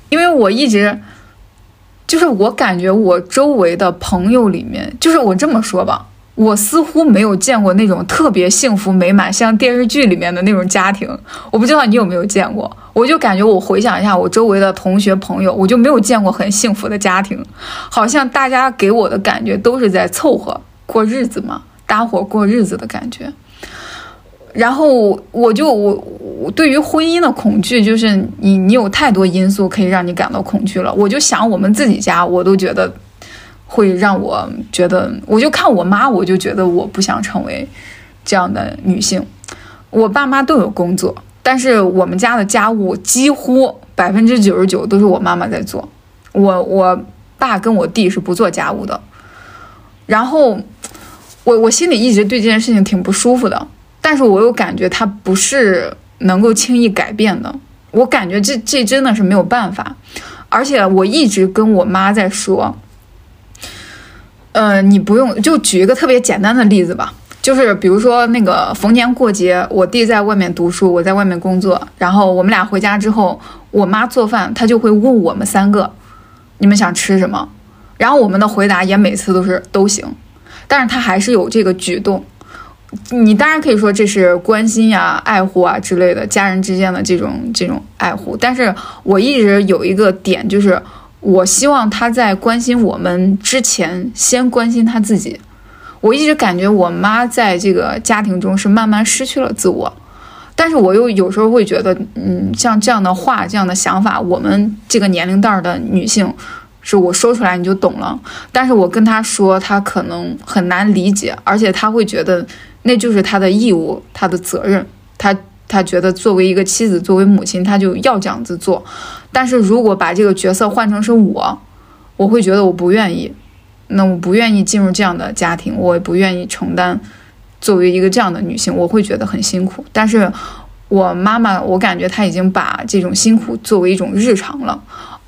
[0.09, 0.99] 因为我一直
[2.07, 11.07] 就是我感觉我周围的朋友里面，就是我这么说吧，我似乎没有见过那种特别幸福美满，像电视剧里面的那种家庭。
[11.51, 17.41] 我不知道你有没有见过，我就感觉我回想一下我周围的同学朋友，我就没有见过很幸福的家庭，
[17.89, 21.61] 好像大家给我的感觉都是在凑合过日子嘛。
[21.91, 23.29] 搭伙过日子的感觉。
[24.53, 25.93] 然后我就我
[26.41, 30.93] 我对于婚姻的恐惧，就是你你有太多因素可以让你感到恐惧了。
[30.93, 32.89] 我就想我们自己家，我都觉得
[33.67, 37.67] 会让我觉得，我就看我妈，我就觉得我不想成为
[38.23, 39.21] 这样的女性。
[39.89, 41.13] 我爸妈都有工作，
[41.43, 45.89] 但是我们家的家务几乎百分之九十九都是我妈妈在做。
[46.31, 47.01] 我我
[47.37, 49.01] 爸跟我弟是不做家务的。
[50.05, 50.59] 然后
[51.43, 53.67] 我我心里一直对这件事情挺不舒服的。
[54.03, 57.53] 但是我又感觉他不是能够轻易改变的，
[57.91, 59.95] 我感觉这这真的是没有办法，
[60.49, 62.75] 而且我一直跟我妈在说，
[64.53, 67.13] 呃，你不用就举一个特别简单的例子吧，
[67.43, 73.39] 就是比如说那个逢年过节，我弟在外面读书，我在外面工作，然后我们俩回家之后，
[73.69, 75.93] 我妈做饭，她就会问我们三个，
[76.57, 77.47] 你们想吃什么？
[77.97, 80.03] 然后我们的回答也每次都是都行，
[80.71, 82.23] 但是他还是有这个举动。
[83.09, 88.37] 你当然可以说这是关心呀、爱护啊之类的，家人之间的这种这种爱护。
[88.37, 90.81] 但是我一直有一个点，就是
[91.19, 95.37] 我希望他在关心我们之前，先关心他自己。
[95.99, 99.93] 我一直感觉我妈在这个家庭中是慢慢失去了自我，
[100.55, 106.33] 但是我又有时候会觉得，嗯，像这样的话、这样的想法，我们这个年龄段的女性，
[106.81, 108.19] 是我说出来你就懂了。
[108.51, 112.45] 但是我跟她说，她可能很难理解，而且她会觉得。
[112.83, 114.83] 那就是他的义务，他的责任，
[115.15, 118.83] 他他觉得作为一个妻子，作为母亲，他就要这样子做。
[119.31, 121.61] 但是如果把这个角色换成是我，
[122.17, 123.31] 我会觉得我不愿意，
[123.89, 126.99] 那我不愿意进入这样的家庭，我也不愿意承担
[127.59, 129.85] 作为一个这样的女性，我会觉得很辛苦。
[129.91, 130.33] 但是
[130.87, 134.81] 我妈妈，我感觉她已经把这种辛苦作为一种日常了。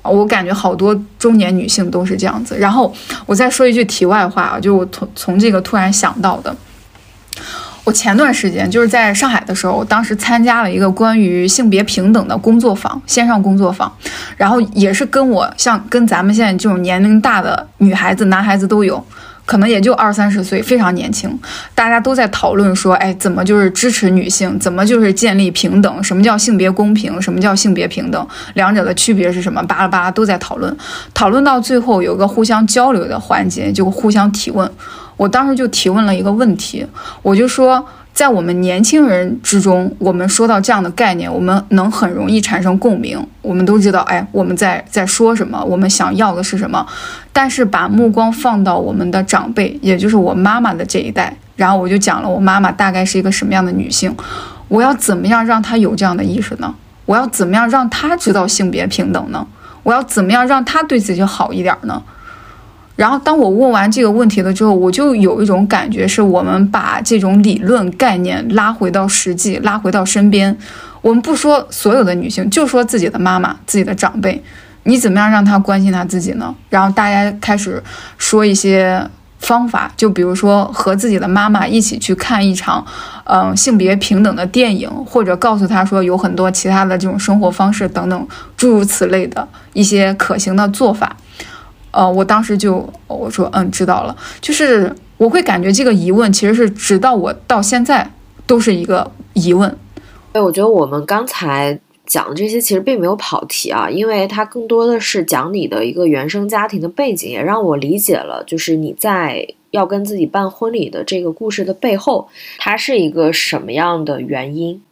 [0.04, 2.56] 我感觉好多中年女性都是这样子。
[2.58, 2.94] 然后
[3.26, 6.54] 我再说一句题外话啊，就我从从这个突然想到的。
[7.84, 13.92] 我前段时间就是在上海的时候，我当时参加了一个关于性别平等的工作坊，线上工作坊，
[14.38, 19.04] 然后也是跟我像跟咱们现在这种年龄大的女孩子、男孩子都有，
[19.46, 21.38] 可能也就二三十岁，非常年轻，
[21.74, 29.62] 大家都在讨论说，哎，怎么就是支持女性，怎么就是建立平等，什么叫性别公平，什么叫性别平等，两者的区别是什么？
[29.64, 30.74] 巴拉巴拉都在讨论，
[31.12, 34.70] 讨论到最后有个互相交流的环节，就互相提问。
[35.16, 36.84] 我当时就提问了一个问题，
[37.22, 43.18] 我就说，在我们年轻人之中，我们说到这样的概念，我们能很容易产生共鸣。
[43.42, 46.86] 我们都知道，哎，我们在在说什么，我们想要的是什么。
[47.32, 54.14] 但是把目光放到我们的长辈，也就是我妈妈的这一代，然后我就讲了我妈妈大概是一个什么样的女性，
[54.68, 56.72] 我要怎么样让她有这样的意识呢？
[57.06, 59.44] 我要怎么样让她知道性别平等呢？
[59.82, 62.00] 我要怎么样让她对自己好一点呢？
[62.96, 70.56] 然后，当我问完这个问题了之后，我就有一种感觉，是我们把这种理论概念拉回到实际，拉回到身边。
[71.02, 74.40] 我们不说所有的女性，就说自己的妈妈、自己的长辈，
[74.84, 76.54] 你怎么样让她关心她自己呢？
[76.70, 77.82] 然后大家开始
[78.16, 79.04] 说一些
[79.40, 82.86] 方法，就比如说和自己的妈妈一起去看一场，
[83.24, 91.16] 嗯，性别平等的电影，或者告诉她说有很多其他的这种生活方式等等诸如此类的一些可行的做法。
[91.94, 98.10] 呃，我当时就我说嗯知道了，就是我会感觉这个疑问其实是直到我到现在
[98.46, 99.74] 都是一个疑问。
[100.32, 112.28] 哎，我觉得我们刚才讲的这些其实并没有跑题啊，因为它更多的是讲你的一个原生家庭的背景，也让我理解了，就是你在要跟自己办婚礼的这个故事的背后，
[112.58, 114.82] 它是一个什么样的原因。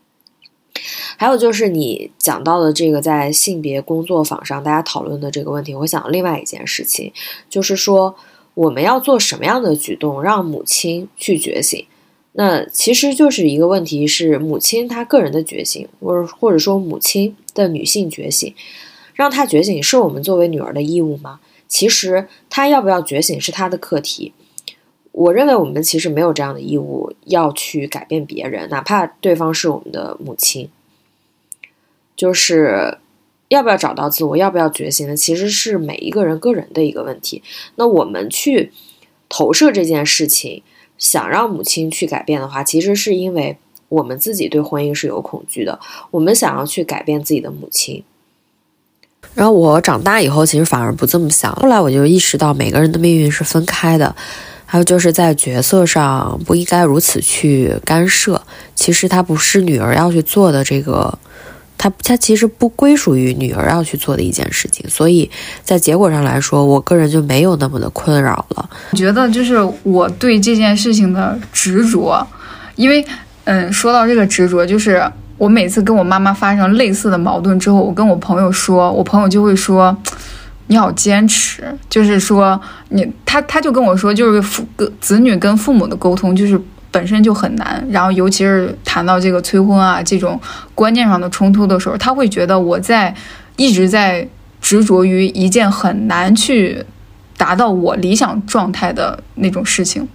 [1.16, 7.12] 还有就是你讲到的这个在性别工作坊上大家讨论的这个问题，我想另外一件事情，
[7.49, 8.16] 就是说
[8.55, 11.87] 我们要做什么样的举动让母亲去觉醒？
[12.33, 18.55] 那其实就是一个问题是母亲她个人的觉醒，或者或者说母亲的女性觉醒，
[19.14, 21.41] 让她觉醒是我们作为女儿的义务吗？
[21.68, 24.33] 其实她要不要觉醒是她的课题。
[25.13, 30.69] 我认为我们其实没有这样的义务要去改变别人，哪怕对方是我们的母亲。
[32.15, 32.99] 就是
[33.49, 35.17] 要不要找到自我，要不要觉醒呢？
[35.17, 37.43] 其实是每一个人个人的一个问题。
[37.77, 38.70] 那我们去
[39.28, 40.62] 投射这件事情，
[40.99, 43.57] 想让母亲去改变的话，其实是因为
[43.89, 45.81] 我们自己对婚姻是有恐惧的，
[46.11, 48.05] 我们想要去改变自己的母亲。
[49.35, 51.53] 然后我长大以后，其实反而不这么想。
[51.57, 54.15] 后来我就意识到，每个人的命运是分开的，
[54.73, 58.40] 还有就是在角色上不应该如此去干涉。
[58.74, 61.19] 其实它不是女儿要去做的这个。
[61.77, 65.31] 它它其实不归属于女儿要去做的一件事情，所以
[65.62, 68.70] 在结果上来说，我个人就没有那么的困扰了。
[68.93, 72.27] 我觉得就是我对这件事情的执着，
[72.77, 73.05] 因为
[73.44, 75.05] 嗯，说到这个执着，就是
[75.36, 79.94] 我每次跟我妈妈发生类似的矛盾之后，我跟我朋友说，我朋友就会说。
[80.73, 82.59] 你好坚持，就是说
[82.89, 86.59] 你他他就跟我说，就是父跟子女跟父母的沟通就是
[86.90, 90.40] 本身就很难，然后尤其是谈到这个催婚啊这种
[90.74, 93.15] 观念上的冲突的时候，他会觉得我在
[93.57, 94.27] 一直在
[94.62, 96.82] 执着于一件很难去
[97.36, 100.09] 达到我理想状态的那种事情。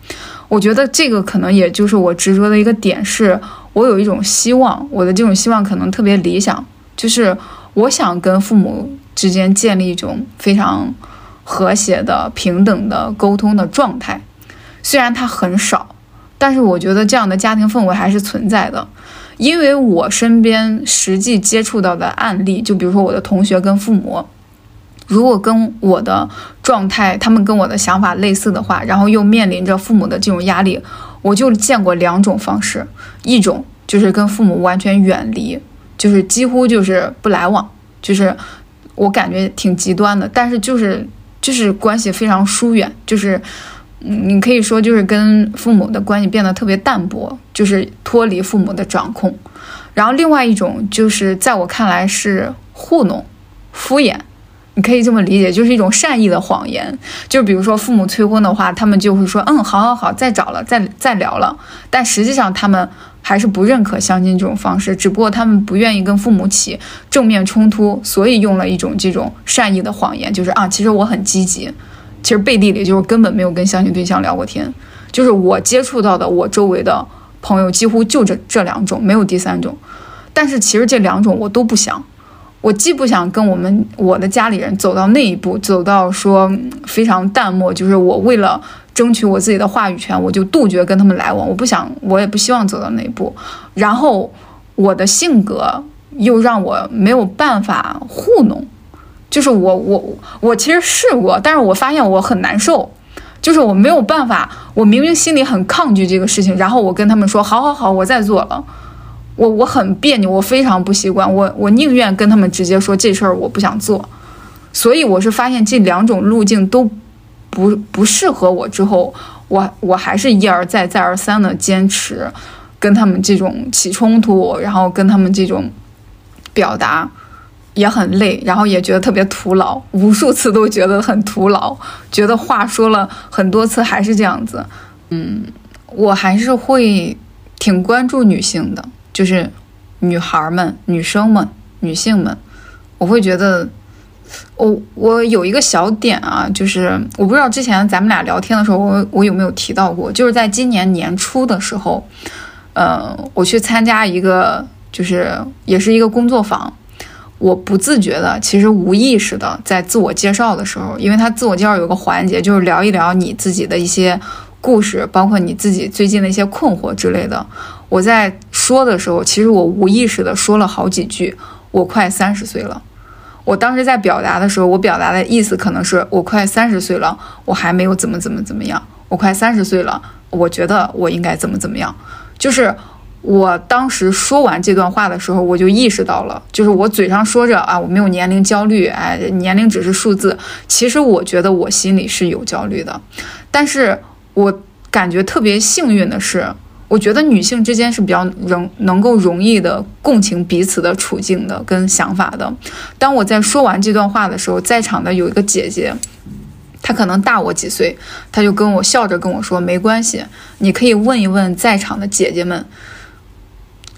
[0.48, 3.40] 我觉得这个可能也就是我执着的一个点，是
[3.74, 6.66] 我有一种希望，我的这种希望可能特别理想，
[6.96, 7.38] 就是
[7.76, 8.98] 我想跟父母。
[9.18, 10.94] 之间建立一种非常
[11.44, 14.22] 和谐的、平等的沟通的状态，
[14.84, 15.96] 虽然它很少，
[16.38, 18.88] 但是我觉得这样的家庭氛围还是存在的。
[19.38, 24.24] 因为我身边实际接触到的案例，就比如说我的同学跟父母，
[25.08, 26.30] 如果跟我的
[26.62, 30.80] 状态、他们跟我的想法类似的话，然后又面临着父母的这种压力，
[31.24, 32.86] 我就见过两种方式：
[33.24, 35.60] 一种就是跟父母完全远离，
[35.98, 37.68] 就是几乎就是不来往，
[38.00, 38.38] 就是。
[38.98, 41.08] 我感觉挺极端的，但是就是
[41.40, 43.40] 就是关系非常疏远，就是
[44.00, 49.32] 你可以说就是跟父母的关系变得特别淡薄，就是脱离父母的掌控。
[49.94, 53.24] 然后另外一种就是在我看来是糊弄、
[53.72, 54.16] 敷衍，
[54.74, 56.98] 你可以这么理解，就是一种善意的谎言。
[57.30, 61.56] 就比如说父母催婚的话，他们就会说嗯，好好好，再找了，再再聊了，
[61.92, 62.90] 但实际上他们。
[63.22, 66.80] 还是不认可相亲这种方式，只不过他们不愿意跟父母起
[67.10, 71.70] 正面冲突，所以用了一种这种善意的谎言，就是啊，其实我很积极，
[72.24, 74.74] 其实背地里就是根本没有跟相亲对象聊过天。
[75.12, 77.06] 就是我接触到的，我周围的
[77.42, 79.76] 朋友几乎就这这两种，没有第三种。
[80.34, 82.02] 但是其实这两种我都不想，
[82.62, 86.50] 我既不想跟我们我的家里人走到那一步，走到说
[86.86, 88.62] 非常淡漠，就是我为了。
[88.98, 91.48] 争取我自己的话语权，我就杜绝跟他们来往。
[91.48, 93.32] 我不想，我也不希望走到那一步。
[93.76, 94.34] 然后，
[94.74, 95.84] 我的性格
[96.18, 98.66] 又让我没有办法糊弄。
[99.30, 100.04] 就是我，我，
[100.40, 102.90] 我其实试过，但是我发现我很难受。
[103.40, 108.64] 就是我没有办法，我明明心里很抗拒这个事情，然后我跟他们说：“好好好，我再做了。”
[109.38, 111.32] 我我很别扭，我非常不习惯。
[111.32, 114.04] 我我宁愿跟他们直接说这事儿我不想做。
[114.74, 116.90] 所以我是发现这两种路径都。
[117.58, 119.12] 不不适合我之后，
[119.48, 122.32] 我我还是一而再再而三的坚持，
[122.78, 125.68] 跟他们这种起冲突，然后跟他们这种
[126.54, 127.10] 表达
[127.74, 131.76] 也很累，然后也觉得特别徒劳，无数次都觉得很徒劳，
[132.12, 134.64] 觉得话说了很多次还是这样子。
[135.10, 135.44] 嗯，
[135.88, 137.18] 我还是会
[137.58, 139.50] 挺关注女性的，就是
[140.02, 142.38] 女孩们、女生们、女性们，
[143.00, 143.68] 我会觉得。
[144.56, 152.06] 我我有一个小点啊，就是我不知道之前咱们俩聊天的时候，我我有没有提到过，就是在今年年初的时候，
[152.74, 156.74] 呃，我去参加一个，就是也是一个工作坊，
[157.38, 164.20] 我不自觉的，其实无意识的在自我介绍的时候，因为他自我介绍有个环节，就是聊一聊你自己的一些
[164.60, 167.46] 故事，包括你自己最近的一些困惑之类的。
[167.90, 171.38] 我在说的时候，其实我无意识的说了好几句，
[171.72, 172.82] 我快三十岁了。
[173.48, 178.86] 我当时在表达的时候，我表达的意思可能是我快三十岁了，我还没有怎么怎么怎么样。
[179.08, 181.96] 我快三十岁了，我觉得我应该怎么怎么样。
[182.38, 182.76] 就是
[183.22, 190.38] 我当时说完这段话的时候，我就意识到了，就是我嘴上说着啊，我没有年龄焦虑，哎，年龄只是数字。
[190.68, 193.00] 其实我觉得我心里是有焦虑的，
[193.50, 193.98] 但是
[194.34, 194.62] 我
[194.92, 196.46] 感觉特别幸运的是。
[196.88, 202.54] 我觉得女性之间是比较容能够容易的共情彼此的处境的跟想法的。
[202.98, 205.94] 当我在说完这段话的时候，在场的有一个姐姐，
[206.82, 207.98] 她可能大我几岁，
[208.32, 210.24] 她就跟我笑着跟我说：“没关系，
[210.60, 212.66] 你可以问一问在场的姐姐们。”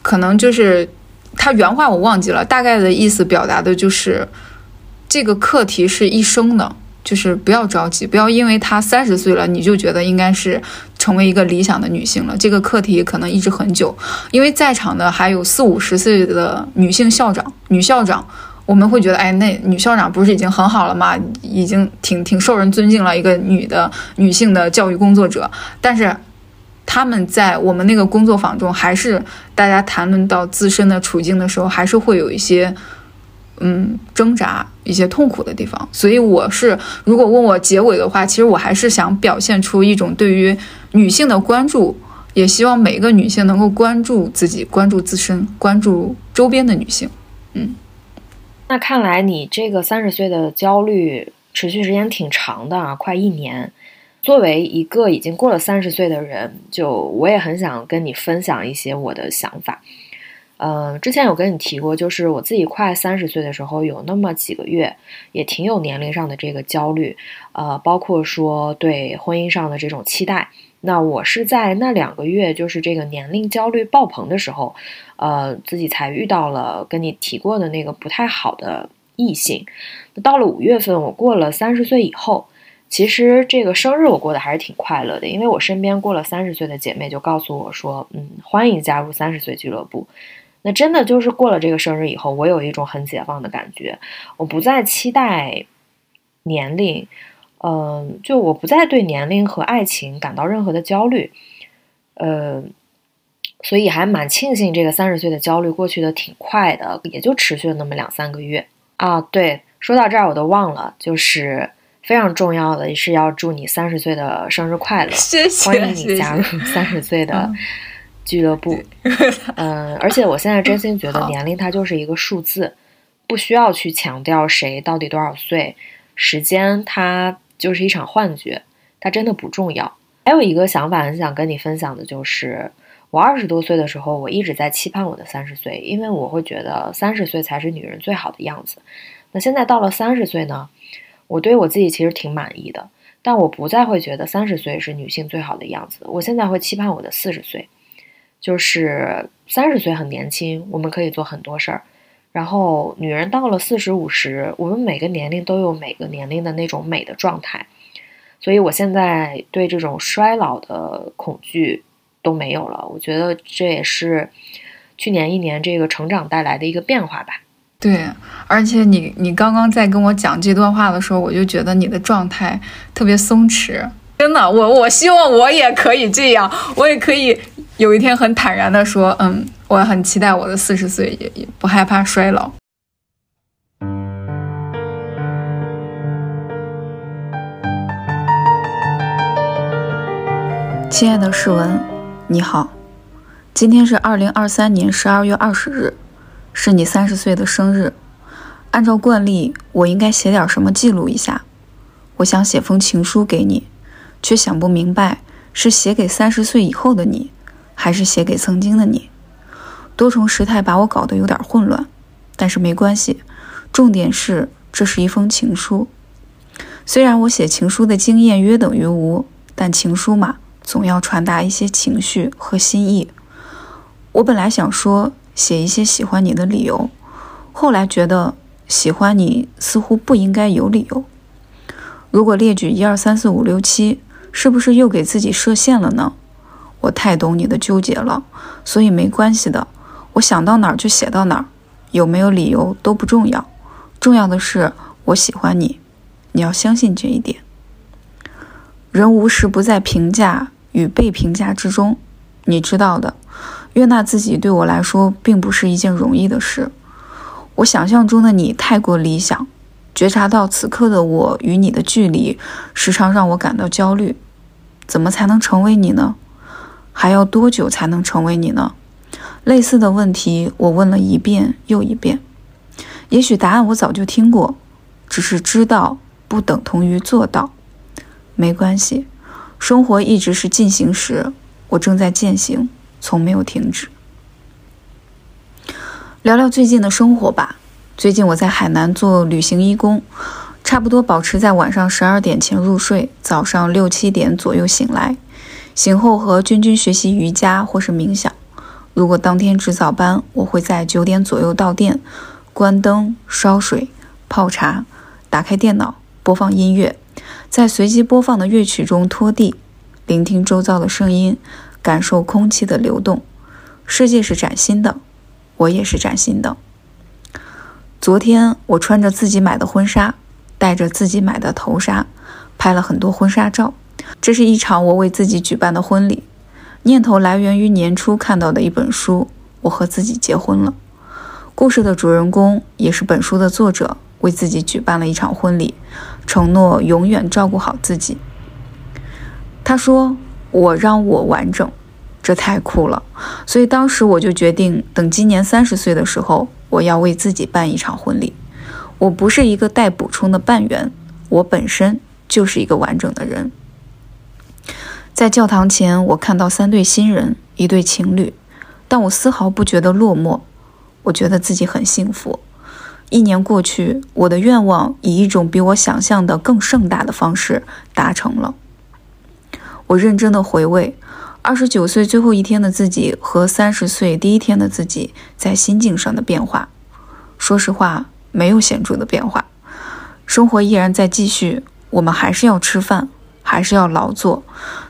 [0.02, 0.90] 可能就是
[1.36, 4.28] 她原话我忘记了，大概的意思表达的就是
[5.08, 6.76] 这个课题是一生的。
[7.04, 10.62] 就是不要着急，不要因为她三十岁了，你就觉得应该是
[10.98, 12.36] 成为一个理想的女性了。
[12.38, 13.98] 这个课题可能一直很久，
[14.32, 18.24] 因为在场的还有四五十岁的女性校长、女校长，
[18.66, 21.18] 我们会觉得，哎，那女校长不是已经很好了吗？
[21.42, 25.50] 已经挺挺受人尊敬了，一个女的女性的教育工作者。
[25.82, 26.16] 但是
[26.86, 29.20] 他们在我们那个工作坊中，还是
[29.56, 32.76] 大家谈论到自身的处境的时候，还是会有一些。
[33.60, 40.58] 嗯，挣扎一些痛苦的地方，所以我是如果问我结尾的话，其实我还是想表现出一种对于
[40.94, 41.98] 女性的关注，
[42.34, 47.10] 也希望每一个女性能够关注自己、关注自身、关注周边的女性。
[47.54, 47.76] 嗯。
[48.68, 53.72] 那看来你这个三十岁的焦虑持续时间挺长的啊，快一年。
[54.22, 59.82] 作为一个已经过了三十岁的人，就我也很想跟你分享一些我的想法。
[60.60, 64.94] 呃，之前有跟你提过，就是我自己快三十岁的时候，有那么几个月，
[65.32, 67.16] 也挺有年龄上的这个焦虑，
[67.54, 70.50] 呃，包括说对婚姻上的这种期待。
[70.82, 74.76] 那我是在那两个月，就是这个年龄焦虑爆棚的时候，
[75.16, 79.66] 呃，自己才遇到了跟你提过的那个不太好的异性。
[80.22, 82.46] 到了五月份，我过了三十岁以后。
[82.90, 90.08] 其实这个生日我过得还是挺快乐的，因为我身边过了三十岁的姐妹就告诉我说，嗯，欢迎加入三十岁俱乐部。
[90.62, 93.98] 那真的就是过了这个生日以后，我有一种很解放的感觉，
[94.38, 95.66] 我不再期待
[96.44, 97.08] 年龄，
[97.64, 101.32] 嗯，就我不再对年龄和爱情感到任何的焦虑，
[102.16, 102.64] 呃，
[103.64, 108.68] 所以还蛮庆幸这个三十岁的焦虑过去的挺快的，也就持续了那么两三个月
[108.98, 109.22] 啊。
[109.22, 111.70] 对，说到这儿我都忘了，就是。
[112.02, 117.48] 非常重要的是要祝你三十岁的生日快乐，谢谢，欢迎你加入三十岁的
[118.30, 118.78] 俱乐部。
[119.58, 122.76] 嗯，而且我现在真心觉得年龄它就是一个数字，
[123.26, 125.76] 不需要去强调谁到底多少岁，
[126.16, 128.62] 时间它就是一场幻觉，
[129.00, 129.98] 它真的不重要。
[130.26, 132.72] 还有一个想法很想跟你分享的就是，
[133.10, 138.78] 我二十多岁的时候，我一直在期盼我的三十岁，因为我会觉得三十岁才是女人最好的样子。
[139.32, 140.70] 那现在到了三十岁呢？
[141.28, 142.90] 我对我自己其实挺满意的，
[143.22, 146.00] 但我不再会觉得三十岁是女性最好的样子。
[146.06, 147.70] 我现在会期盼我的四十岁，
[148.42, 151.82] 就是三十岁很年轻，我们可以做很多事儿。
[152.32, 157.66] 然后女人到了四十五十，我们每个年龄都有每个年龄的那种美的状态。
[158.40, 161.84] 所以我现在对这种衰老的恐惧
[162.22, 162.88] 都没有了。
[162.88, 164.30] 我觉得这也是
[164.98, 167.42] 去年一年这个成长带来的一个变化吧。
[167.80, 168.06] 对，
[168.48, 172.60] 而且你你刚刚在跟我讲这段话的时候，我就觉得你的状态
[172.94, 177.38] 特别松弛，真的，我我希望我也可以这样，我也可以
[177.80, 182.52] 有一天很坦然的说，嗯，我很期待我的四十岁，也也不害怕衰老。
[190.90, 191.80] 亲爱的世文，
[192.28, 192.74] 你好，
[193.54, 195.96] 今天是二零二三年十二月二十日。
[196.52, 197.94] 是你三十岁的生日，
[198.72, 201.44] 按照惯例，我应该写点什么记录一下。
[202.18, 203.68] 我想写封情书给你，
[204.22, 205.20] 却想不明白
[205.54, 207.32] 是写给三十岁以后的你，
[207.82, 209.10] 还是写给曾经的你。
[209.96, 211.88] 多重时态把我搞得有点混乱，
[212.36, 213.22] 但是没关系，
[213.72, 215.88] 重点是这是一封情书。
[216.86, 219.26] 虽然我写情书的经验约等于无，
[219.56, 223.10] 但情书嘛，总要传达一些情绪和心意。
[224.12, 225.14] 我本来想说。
[225.36, 226.90] 写一些喜欢你的理由，
[227.54, 228.34] 后来觉得
[228.68, 231.06] 喜欢你似乎不应该有理由。
[232.12, 234.02] 如果列举一二三四五六七，
[234.34, 236.12] 是不是又给自己设限了呢？
[236.82, 238.24] 我太懂你的纠结了，
[238.64, 239.68] 所以没关系的，
[240.14, 241.46] 我想到哪儿就写到哪儿，
[241.92, 243.50] 有没有理由都不重要，
[244.00, 244.72] 重要的是
[245.06, 245.80] 我喜欢你，
[246.32, 247.40] 你要相信这一点。
[248.92, 251.98] 人无时不在评价与被评价之中，
[252.46, 253.14] 你知道的。
[253.74, 256.72] 悦纳自己对我来说并不是一件容易的事。
[257.56, 259.46] 我想象中的你太过理想，
[259.94, 262.40] 觉察到此刻的我与你的距离，
[262.74, 264.16] 时常让我感到焦虑。
[264.88, 266.16] 怎么才能成为你呢？
[267.02, 268.74] 还要多久才能成为你呢？
[269.46, 272.20] 类似的问题我问了一遍又一遍。
[273.08, 274.58] 也许答案我早就听过，
[275.08, 275.98] 只是知道
[276.28, 277.54] 不等同于做到。
[278.36, 279.08] 没关系，
[279.58, 281.32] 生活一直是进行时，
[281.70, 282.68] 我正在践行。
[283.00, 283.88] 从没有停止。
[286.22, 287.56] 聊聊最近的生活吧。
[287.96, 290.02] 最近我在海南做旅行义工，
[290.66, 295.16] 差不多保持在晚上十二点前入睡，早上六七点左右醒来。
[295.76, 298.32] 醒后和君君学习瑜伽或是冥想。
[298.94, 302.00] 如果当天值早班，我会在九点左右到店，
[302.54, 303.90] 关灯、烧水、
[304.28, 304.86] 泡茶，
[305.30, 306.98] 打开电脑播放音乐，
[307.50, 309.56] 在随机播放的乐曲中拖地，
[310.06, 311.38] 聆听周遭的声音。
[311.82, 313.24] 感受空气的流动，
[313.86, 314.98] 世界是崭新的，
[315.56, 316.58] 我也是崭新的。
[318.02, 320.16] 昨天我穿着自己买的婚纱，
[320.58, 322.06] 戴着自己买的头纱，
[322.58, 323.74] 拍了很多婚纱照。
[324.22, 326.24] 这是一场我为自己举办的婚礼，
[326.84, 329.28] 念头来源于年初看到的一本书。
[329.62, 330.74] 我和自己结婚了。
[331.54, 335.74] 故事的主人公也是本书的作者，为自己举办了一场婚礼，
[336.26, 338.18] 承诺永远照顾好自己。
[339.64, 340.16] 他说。
[340.52, 341.72] 我让我完整，
[342.24, 343.04] 这太酷了。
[343.46, 348.34] 所以当时我就决定，等今年三十岁的时候，我要为自己办一场婚礼。
[348.98, 350.92] 我不是一个待补充的半圆，
[351.30, 353.52] 我本身就是一个完整的人。
[355.20, 358.34] 在教堂前，我看到三对新人，一对情侣，
[358.88, 360.40] 但我丝毫不觉得落寞，
[361.04, 362.40] 我觉得自己很幸福。
[363.10, 367.64] 一年过去，我的愿望以一种比我想象的更盛大的方式
[367.94, 368.56] 达成了。
[369.88, 370.98] 我认真的回味
[371.42, 376.70] 二十九岁最后一天的自己和三十岁第一天的自己在心境上的变化。
[377.38, 379.44] 说实话，没有显著的变化，
[380.26, 383.10] 生活依然在继续，我们还是要吃饭，
[383.52, 384.44] 还是要劳作，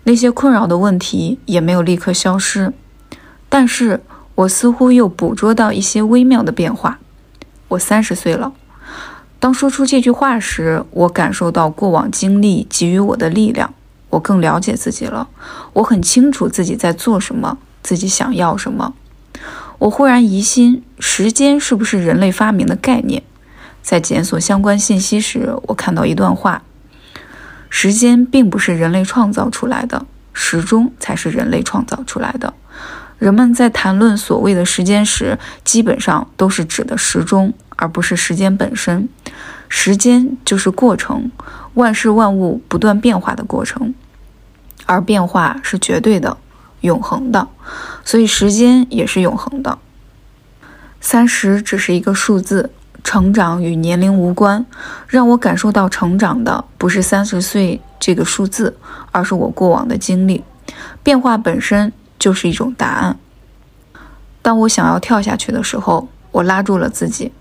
[0.04, 2.74] 那些困扰的问题也没有立刻消失。
[3.48, 4.04] 但是
[4.36, 7.00] 我似乎又捕捉到一些微妙的变化。
[7.70, 8.52] 我三十岁了，
[9.40, 13.74] 当说出这句话时，我感受到过往经历给予我的力量。
[14.10, 15.30] 我更了解自己了，
[15.72, 18.94] 我很清楚自己在做什么，自己想要什么。
[19.78, 23.24] 我忽然疑心，时间是不是人类发明的概念？
[23.82, 26.62] 在检索相关信息时，我看到一段话：
[27.70, 32.54] 时间并不是人类创造出来的，时钟才是人类创造出来的。
[33.18, 39.08] 人们在谈论所谓的时间时，基本上都是指的时钟，而不是时间本身。
[39.68, 41.32] 时间就是过程，
[41.76, 43.94] 万事万物不断变化的过程，
[44.86, 46.38] 而变化是绝对的、
[46.82, 47.48] 永恒的，
[48.04, 49.78] 所以时间也是永恒的。
[51.02, 52.72] 三十只是一个数字，
[53.10, 54.64] 成长与年龄无关。
[55.08, 58.78] 让我感受到成长的，不是三十岁这个数字，
[59.12, 60.44] 而是我过往的经历。
[61.02, 61.92] 变化本身。
[62.20, 63.18] 就是一种答案。
[64.42, 67.32] 当我想要跳下去的时候，我拉住了自己；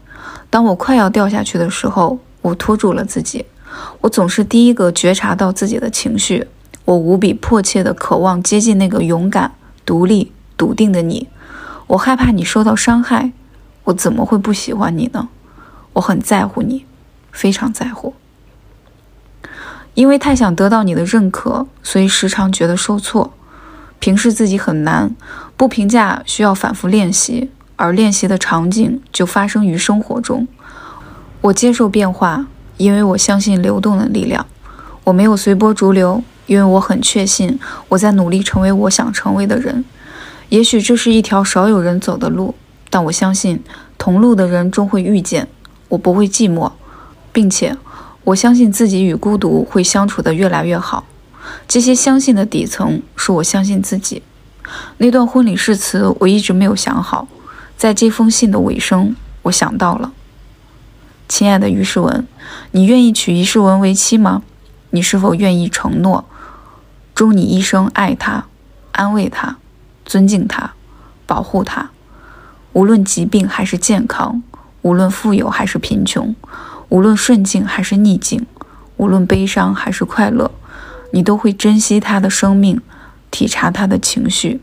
[0.49, 3.45] 当我快要掉下去的时候，我拖住了自己。
[4.03, 6.47] 我总是第一个觉察到自己的情绪。
[6.85, 9.51] 我无比迫切地渴望接近那个勇敢、
[9.85, 11.29] 独立、笃定的你。
[11.89, 13.33] 我害怕你受到伤害。
[13.83, 15.29] 我怎么会不喜欢你呢？
[15.99, 16.87] 我很在乎你，
[17.33, 18.15] 非常在乎。
[19.95, 23.33] 因为太想得到你的认可，所以时常觉得受挫。
[23.99, 25.17] 平视自己很难，
[25.57, 30.47] 不评价需要反复练习，而练习的场景就发生于生活中。
[31.41, 32.47] 我接受变化，
[32.77, 34.47] 因为我相信流动的力量。
[35.03, 37.59] 我没有随波逐流，因为我很确信
[37.89, 39.85] 我在努力成为我想成为的人。
[40.51, 42.55] 也许这是一条少有人走的路，
[42.89, 43.61] 但我相信
[43.99, 45.49] 同路的人终会遇见。
[45.89, 46.71] 我不会寂寞，
[47.33, 47.77] 并且
[48.25, 51.05] 我相信自己与孤独会相处得越来越好。
[51.67, 54.23] 这些相信的底层是我相信自己。
[54.99, 57.27] 那段婚礼誓词我一直没有想好，
[57.77, 60.13] 在这封信的尾声，我想到了。
[61.27, 62.27] 亲爱的于世文，
[62.73, 64.43] 你愿意娶于世文为妻吗？
[64.91, 66.27] 你是否愿意承诺，
[67.15, 68.47] 终你一生爱他、
[68.93, 69.57] 安慰他、
[70.05, 70.73] 尊敬他、
[71.27, 71.91] 保护他？
[72.73, 74.43] 无论疾病还是健康，
[74.83, 76.35] 无论富有还是贫穷，
[76.89, 78.47] 无论顺境还是逆境，
[78.97, 80.51] 无论悲伤还是快乐。
[81.13, 82.81] 你都会珍惜他的生命，
[83.31, 84.61] 体察他的情绪，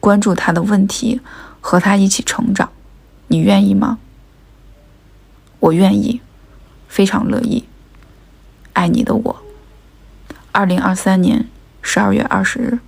[0.00, 1.20] 关注他的问题，
[1.60, 2.70] 和他一起成长。
[3.26, 3.98] 你愿意吗？
[5.60, 6.20] 我愿意，
[6.86, 7.64] 非常乐意。
[8.72, 9.42] 爱你的我。
[10.52, 11.48] 二零二三年
[11.82, 12.78] 十二月二十日。